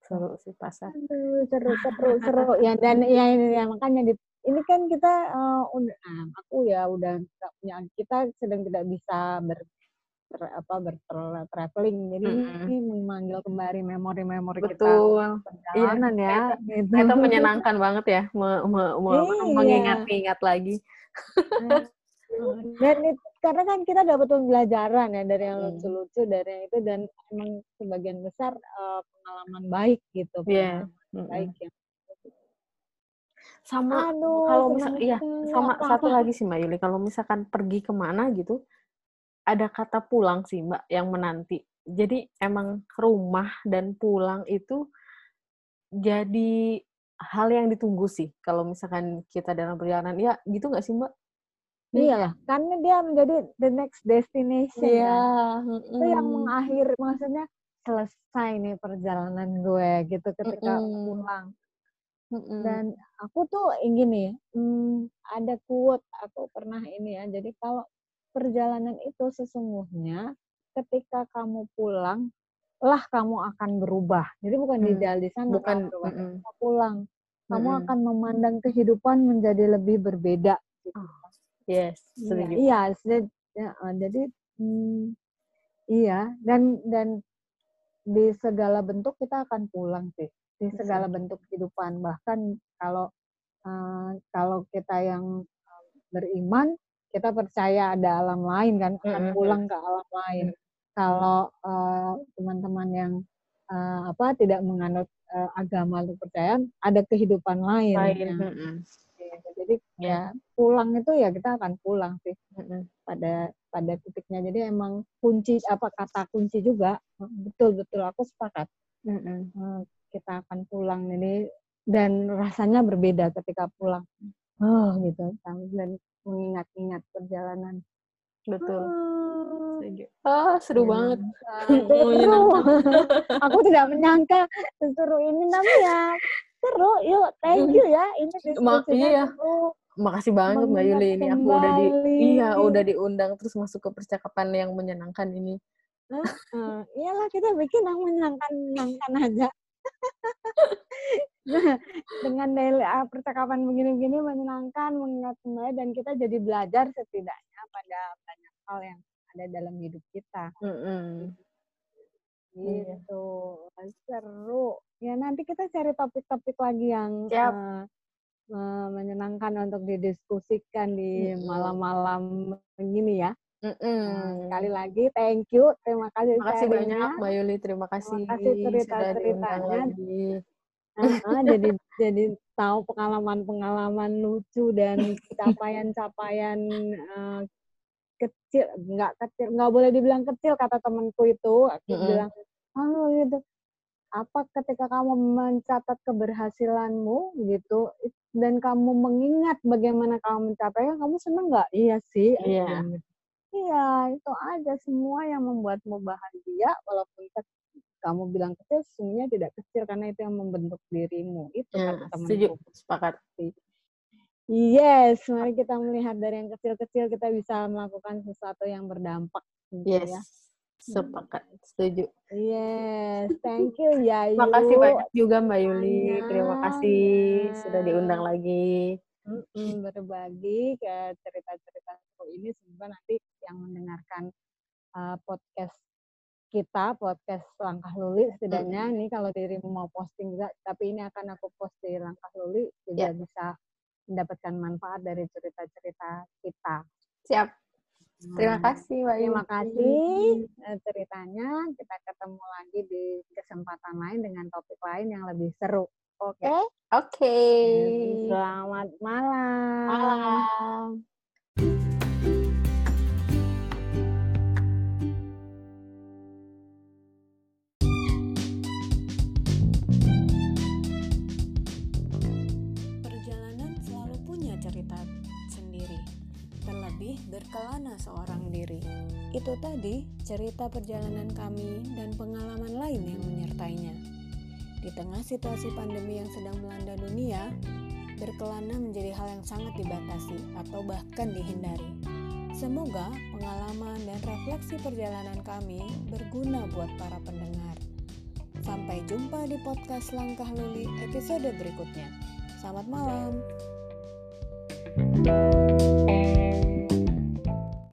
Seru 0.05 0.37
sih 0.37 0.53
pasar. 0.53 0.93
Aduh, 0.93 1.41
seru 1.49 1.73
seru 1.81 2.09
seru. 2.21 2.53
Ya 2.61 2.77
dan 2.77 3.01
ya 3.01 3.33
ini 3.33 3.57
ya 3.57 3.65
makanya 3.65 4.05
di, 4.05 4.13
ini 4.45 4.61
kan 4.69 4.85
kita 4.85 5.13
udah 5.73 5.97
ah, 6.05 6.25
aku 6.37 6.69
ya 6.69 6.85
udah 6.85 7.17
punya 7.57 7.81
kita 7.97 8.29
sedang 8.37 8.61
tidak 8.61 8.85
bisa 8.85 9.41
ber, 9.41 9.57
ber- 10.31 10.55
apa 10.55 10.73
ber 10.79 10.95
traveling 11.51 11.97
jadi 12.09 12.27
Mm-mm. 12.27 12.63
ini 12.65 12.75
memanggil 12.79 13.39
kembali 13.43 13.79
memori-memori 13.83 14.59
kita 14.63 14.87
perjalanan 15.43 16.13
ya 16.15 16.39
gitu. 16.63 16.87
itu 16.95 17.13
menyenangkan 17.15 17.75
banget 17.75 18.05
ya 18.07 18.21
me- 18.31 18.63
me- 18.63 18.95
me- 18.95 19.25
Iya. 19.27 19.51
mengingat-ingat 19.51 20.39
lagi 20.39 20.75
dan 22.79 22.97
it- 23.03 23.27
karena 23.43 23.61
kan 23.67 23.79
kita 23.83 24.07
dapat 24.07 24.27
pembelajaran 24.29 25.11
ya 25.11 25.23
dari 25.27 25.43
yang 25.43 25.59
Hmm. 25.59 25.67
lucu-lucu 25.75 26.21
dari 26.23 26.49
yang 26.49 26.63
itu 26.69 26.77
dan 26.79 26.99
emang 27.33 27.49
sebagian 27.75 28.17
besar 28.23 28.53
eh, 28.55 29.01
pengalaman 29.03 29.63
baik 29.67 29.99
gitu 30.15 30.37
Iya. 30.47 30.87
pengalaman 30.87 31.11
Mm-mm. 31.11 31.27
baik 31.27 31.51
ya 31.59 31.69
sama 33.61 34.09
aduh 34.09 34.41
kalau 34.49 34.65
misal 34.73 34.93
iya 34.97 35.17
sama 35.53 35.77
satu 35.77 36.09
lagi 36.09 36.33
sih 36.33 36.43
mbak 36.43 36.65
Yuli 36.65 36.77
kalau 36.81 36.97
misalkan 36.97 37.45
pergi 37.45 37.85
ke 37.85 37.93
mana 37.93 38.29
gitu 38.33 38.65
ada 39.47 39.67
kata 39.67 40.05
pulang 40.05 40.45
sih 40.45 40.61
mbak 40.61 40.85
yang 40.91 41.09
menanti 41.09 41.61
jadi 41.81 42.29
emang 42.37 42.85
rumah 42.93 43.49
dan 43.65 43.97
pulang 43.97 44.45
itu 44.45 44.85
jadi 45.91 46.79
hal 47.21 47.47
yang 47.53 47.67
ditunggu 47.69 48.05
sih 48.09 48.29
kalau 48.41 48.65
misalkan 48.65 49.25
kita 49.29 49.53
dalam 49.53 49.77
perjalanan 49.77 50.17
ya 50.17 50.33
gitu 50.45 50.69
nggak 50.69 50.85
sih 50.85 50.93
mbak 50.95 51.11
Iya, 51.91 52.31
karena 52.47 52.79
dia 52.79 53.03
menjadi 53.03 53.35
the 53.59 53.67
next 53.67 53.99
destination. 54.07 54.79
kan. 54.79 55.83
Itu 55.83 56.05
yang 56.07 56.23
mengakhir, 56.23 56.95
maksudnya 56.95 57.45
selesai 57.83 58.49
nih 58.63 58.79
perjalanan 58.79 59.59
gue 59.59 59.91
gitu 60.07 60.29
ketika 60.39 60.79
Mm-mm. 60.79 61.03
pulang. 61.03 61.45
Dan 62.63 62.95
aku 63.19 63.43
tuh 63.51 63.75
ingin 63.83 64.07
nih, 64.07 64.31
hmm, 64.55 65.11
ada 65.35 65.59
quote 65.67 66.07
aku 66.23 66.47
pernah 66.55 66.79
ini 66.79 67.19
ya. 67.19 67.27
Jadi 67.27 67.51
kalau 67.59 67.83
perjalanan 68.35 68.97
itu 69.07 69.25
sesungguhnya 69.31 70.35
ketika 70.77 71.27
kamu 71.35 71.67
pulang, 71.75 72.31
lah 72.81 73.03
kamu 73.11 73.35
akan 73.55 73.71
berubah. 73.83 74.25
Jadi 74.43 74.55
bukan 74.57 74.79
di 74.81 74.93
Hmm, 74.93 75.01
jalan 75.01 75.21
di 75.21 75.29
sana 75.35 75.55
bukan 75.55 75.77
kamu. 75.91 75.91
Ketika 76.01 76.49
pulang, 76.59 76.95
kamu 77.51 77.69
Mm-mm. 77.69 77.81
akan 77.85 77.97
memandang 78.07 78.55
kehidupan 78.63 79.17
menjadi 79.27 79.65
lebih 79.77 79.97
berbeda. 80.01 80.55
gitu. 80.85 80.99
yes 81.69 81.99
Iya, 82.17 82.47
setuju 82.49 82.55
iya, 82.57 82.79
ya, 83.57 83.69
eh, 83.73 83.93
jadi 84.01 84.21
hmm, 84.59 85.01
iya 85.91 86.19
dan 86.45 86.79
dan 86.87 87.07
di 88.05 88.33
segala 88.41 88.81
bentuk 88.81 89.13
kita 89.21 89.45
akan 89.45 89.69
pulang 89.69 90.09
sih 90.17 90.29
di 90.61 90.67
segala 90.77 91.05
bentuk 91.09 91.37
kehidupan 91.49 92.01
bahkan 92.01 92.57
kalau 92.81 93.09
eh, 93.65 94.11
kalau 94.33 94.65
kita 94.73 94.97
yang 95.05 95.25
eh, 95.45 95.83
beriman 96.13 96.73
kita 97.11 97.29
percaya 97.35 97.93
ada 97.93 98.23
alam 98.23 98.41
lain 98.43 98.75
kan 98.79 98.93
akan 98.99 99.23
pulang 99.35 99.63
ke 99.67 99.75
alam 99.75 100.07
lain 100.09 100.47
kalau 100.95 101.47
eh, 101.63 102.13
teman-teman 102.35 102.89
yang 102.91 103.13
eh, 103.71 104.01
apa 104.11 104.35
tidak 104.35 104.59
menganut 104.63 105.07
eh, 105.31 105.49
agama 105.55 106.03
atau 106.03 106.15
kepercayaan 106.19 106.67
ada 106.83 107.01
kehidupan 107.07 107.57
lain, 107.59 107.95
lain 107.95 108.17
ya. 108.17 108.33
mm-mm. 108.35 108.73
Gitu. 109.21 109.49
jadi 109.55 109.75
Ya. 110.01 110.09
ya 110.09 110.21
pulang 110.57 110.97
itu 110.97 111.13
ya 111.13 111.29
kita 111.29 111.55
akan 111.55 111.77
pulang 111.85 112.17
sih 112.25 112.33
pada 113.05 113.53
pada 113.69 113.93
titiknya. 114.01 114.41
Jadi 114.49 114.59
emang 114.67 115.05
kunci 115.21 115.61
apa 115.69 115.93
kata 115.93 116.25
kunci 116.33 116.59
juga 116.59 116.97
betul 117.21 117.77
betul 117.79 118.01
aku 118.01 118.25
sepakat 118.25 118.65
kita 120.11 120.31
akan 120.41 120.59
pulang 120.67 121.05
ini 121.13 121.47
dan 121.85 122.27
rasanya 122.27 122.81
berbeda 122.81 123.29
ketika 123.31 123.69
pulang. 123.77 124.03
Oh 124.57 124.97
gitu 124.99 125.37
dan 125.71 125.95
mengingat-ingat 126.27 127.01
perjalanan. 127.13 127.85
betul 128.41 128.89
setuju 129.81 130.05
ah 130.25 130.57
seru 130.61 130.85
banget 130.85 131.21
seru. 131.65 132.53
aku 133.45 133.57
tidak 133.65 133.85
menyangka 133.89 134.45
seseru 134.77 135.17
ini 135.17 135.45
namanya 135.49 136.17
seru. 136.61 136.91
Yuk, 137.01 137.29
thank 137.41 137.73
you 137.73 137.85
ya. 137.89 138.05
Ini 138.21 138.29
Ma- 138.65 138.85
iya. 138.93 139.25
seru. 139.33 139.73
makasih 139.99 140.31
banget 140.31 140.71
Mbak 140.71 140.83
Yuli 140.87 141.07
ini 141.19 141.27
aku 141.35 141.47
udah 141.51 141.71
di 141.75 141.87
iya 142.31 142.49
udah 142.55 142.79
diundang 142.79 143.35
terus 143.35 143.59
masuk 143.59 143.83
ke 143.83 143.89
percakapan 143.91 144.47
yang 144.55 144.71
menyenangkan 144.71 145.27
ini. 145.35 145.59
Uh, 146.07 146.23
uh, 146.55 146.79
iyalah 146.95 147.27
kita 147.27 147.51
bikin 147.59 147.83
yang 147.83 147.99
menyenangkan 147.99 148.51
menyenangkan 148.55 149.11
aja. 149.19 149.47
dengan 152.25 152.49
daily 152.53 152.85
uh, 152.85 153.05
percakapan 153.09 153.65
begini-begini 153.65 154.17
menyenangkan, 154.21 154.93
mengingat 154.93 155.35
kembali 155.41 155.71
dan 155.73 155.89
kita 155.95 156.11
jadi 156.13 156.37
belajar 156.37 156.85
setidaknya 156.93 157.61
pada 157.73 157.99
banyak 158.25 158.53
hal 158.69 158.79
yang 158.85 158.99
ada 159.33 159.45
dalam 159.49 159.75
hidup 159.81 160.03
kita. 160.13 160.45
Mm 160.61 160.77
-hmm. 160.77 161.07
Gitu, 162.51 163.25
seru. 164.05 164.75
Ya 164.99 165.15
nanti 165.15 165.47
kita 165.47 165.71
cari 165.71 165.95
topik-topik 165.95 166.59
lagi 166.59 166.87
yang 166.91 167.31
uh, 167.31 167.87
uh, 168.51 168.87
menyenangkan 168.91 169.55
untuk 169.65 169.87
didiskusikan 169.87 170.93
di 170.93 171.33
malam-malam 171.47 172.53
begini 172.75 173.23
ya. 173.23 173.31
Mm 173.61 174.49
sekali 174.49 174.69
lagi, 174.73 175.05
thank 175.13 175.45
you, 175.53 175.69
terima 175.85 176.09
kasih. 176.17 176.33
Terima 176.33 176.49
kasih 176.49 176.67
banyak, 176.67 177.09
Mbak 177.21 177.31
Yuli. 177.39 177.55
Terima 177.61 177.87
kasih. 177.87 178.19
Terima 178.25 178.33
kasih 178.35 178.53
cerita-ceritanya. 178.67 179.79
Uh, 180.99 181.41
jadi 181.47 181.69
jadi 181.95 182.23
tahu 182.59 182.83
pengalaman-pengalaman 182.91 184.11
lucu 184.19 184.75
dan 184.75 185.15
capaian-capaian 185.39 186.59
uh, 187.15 187.41
kecil, 188.19 188.67
nggak 188.75 189.15
kecil, 189.17 189.47
nggak 189.55 189.71
boleh 189.71 189.89
dibilang 189.89 190.27
kecil 190.27 190.59
kata 190.59 190.77
temanku 190.83 191.31
itu. 191.31 191.71
Aku 191.71 191.89
mm 191.89 191.95
-hmm. 191.95 192.07
bilang, 192.07 192.29
oh 192.77 193.07
gitu. 193.15 193.37
Apa 194.11 194.43
ketika 194.51 194.91
kamu 194.91 195.15
mencatat 195.39 195.97
keberhasilanmu 196.03 197.39
gitu, 197.47 197.95
dan 198.35 198.59
kamu 198.59 198.91
mengingat 198.91 199.55
bagaimana 199.63 200.19
kamu 200.19 200.51
mencapainya, 200.51 200.99
kamu 200.99 201.15
seneng 201.15 201.47
nggak? 201.47 201.69
Iya 201.71 201.97
sih. 202.11 202.35
Iya. 202.43 202.67
Yeah. 202.67 202.99
Iya, 203.51 204.15
itu 204.15 204.31
aja 204.31 204.73
semua 204.79 205.27
yang 205.27 205.43
membuatmu 205.43 205.99
bahagia 205.99 206.71
walaupun 206.87 207.27
kamu 208.01 208.33
bilang 208.33 208.53
kecil 208.57 208.81
sesungguhnya 208.83 209.29
tidak 209.29 209.51
kecil 209.55 209.85
karena 209.85 210.11
itu 210.11 210.19
yang 210.25 210.35
membentuk 210.35 210.81
dirimu. 210.89 211.53
Itu 211.53 211.75
ya, 211.77 211.95
kata 211.95 212.05
temanku. 212.11 212.53
Sepakat. 212.73 213.13
Yes, 214.51 215.23
mari 215.31 215.55
kita 215.55 215.79
melihat 215.79 216.19
dari 216.19 216.43
yang 216.43 216.49
kecil-kecil 216.51 217.07
kita 217.07 217.31
bisa 217.31 217.69
melakukan 217.71 218.25
sesuatu 218.25 218.67
yang 218.67 218.89
berdampak. 218.89 219.45
Gitu 219.71 219.87
yes. 219.87 220.11
Ya. 220.11 220.21
Sepakat, 220.81 221.45
setuju. 221.61 222.09
Yes, 222.33 223.29
thank 223.45 223.77
you 223.77 224.01
ya. 224.01 224.33
Terima 224.33 224.49
kasih 224.49 224.75
banyak 224.81 225.07
juga 225.13 225.37
Mbak 225.37 225.59
Yuli. 225.61 226.01
Terima 226.25 226.55
kasih 226.65 227.01
sudah 227.53 227.81
diundang 227.85 228.21
lagi 228.25 228.97
berbagi 229.53 230.81
ke 230.81 230.95
cerita-cerita 231.21 231.93
ini 232.31 232.53
semoga 232.57 232.93
nanti 232.93 233.17
yang 233.45 233.57
mendengarkan 233.59 234.23
uh, 234.93 235.17
podcast 235.25 235.75
kita 236.51 236.99
podcast 236.99 237.47
langkah 237.63 237.95
luli 237.95 238.27
setidaknya 238.35 238.91
mm. 238.91 238.93
ini 238.99 239.05
kalau 239.07 239.31
dirimu 239.31 239.71
mau 239.71 239.87
posting 239.87 240.35
juga 240.35 240.51
tapi 240.67 240.91
ini 240.91 241.01
akan 241.07 241.39
aku 241.39 241.47
post 241.55 241.75
di 241.79 241.95
langkah 241.95 242.27
luli 242.35 242.67
juga 242.83 243.07
yeah. 243.09 243.15
bisa 243.15 243.45
mendapatkan 244.11 244.53
manfaat 244.59 244.99
dari 244.99 245.23
cerita-cerita 245.31 246.27
kita. 246.43 246.75
Siap. 247.31 247.47
Terima 248.21 248.61
nah, 248.61 248.61
kasih 248.61 248.97
Mbak 249.01 249.17
terima 249.17 249.43
kasih 249.49 249.97
uh, 250.61 250.77
ceritanya. 250.85 251.49
Kita 251.73 251.95
ketemu 252.05 252.43
lagi 252.43 252.79
di 252.85 253.05
kesempatan 253.33 253.95
lain 253.97 254.19
dengan 254.21 254.45
topik 254.53 254.77
lain 254.77 255.07
yang 255.09 255.23
lebih 255.25 255.49
seru. 255.57 255.89
Oke? 256.21 256.45
Okay? 256.45 256.61
oke 256.93 257.09
okay. 257.17 257.65
selamat 258.29 258.89
malam. 259.01 259.87
Malam 259.89 261.01
berkelana 277.29 277.97
seorang 277.97 278.53
diri. 278.53 278.77
Itu 279.33 279.57
tadi 279.57 280.05
cerita 280.21 280.69
perjalanan 280.69 281.33
kami 281.33 281.81
dan 281.97 282.13
pengalaman 282.13 282.73
lain 282.77 283.01
yang 283.01 283.21
menyertainya. 283.25 283.95
Di 284.81 284.89
tengah 284.93 285.21
situasi 285.25 285.73
pandemi 285.73 286.21
yang 286.21 286.29
sedang 286.29 286.57
melanda 286.61 286.97
dunia, 287.01 287.49
berkelana 288.21 288.77
menjadi 288.77 289.13
hal 289.17 289.27
yang 289.33 289.45
sangat 289.45 289.73
dibatasi 289.81 290.37
atau 290.57 290.85
bahkan 290.85 291.33
dihindari. 291.33 291.89
Semoga 292.53 293.09
pengalaman 293.33 293.97
dan 294.05 294.19
refleksi 294.21 294.77
perjalanan 294.77 295.41
kami 295.41 295.81
berguna 296.13 296.69
buat 296.69 296.91
para 297.01 297.17
pendengar. 297.25 297.77
Sampai 298.61 299.01
jumpa 299.09 299.49
di 299.49 299.57
podcast 299.65 300.13
Langkah 300.13 300.49
Luli 300.53 300.85
episode 301.09 301.49
berikutnya. 301.57 302.13
Selamat 302.61 302.85
malam. 302.85 303.41
thank 304.91 305.27
you 305.27 306.10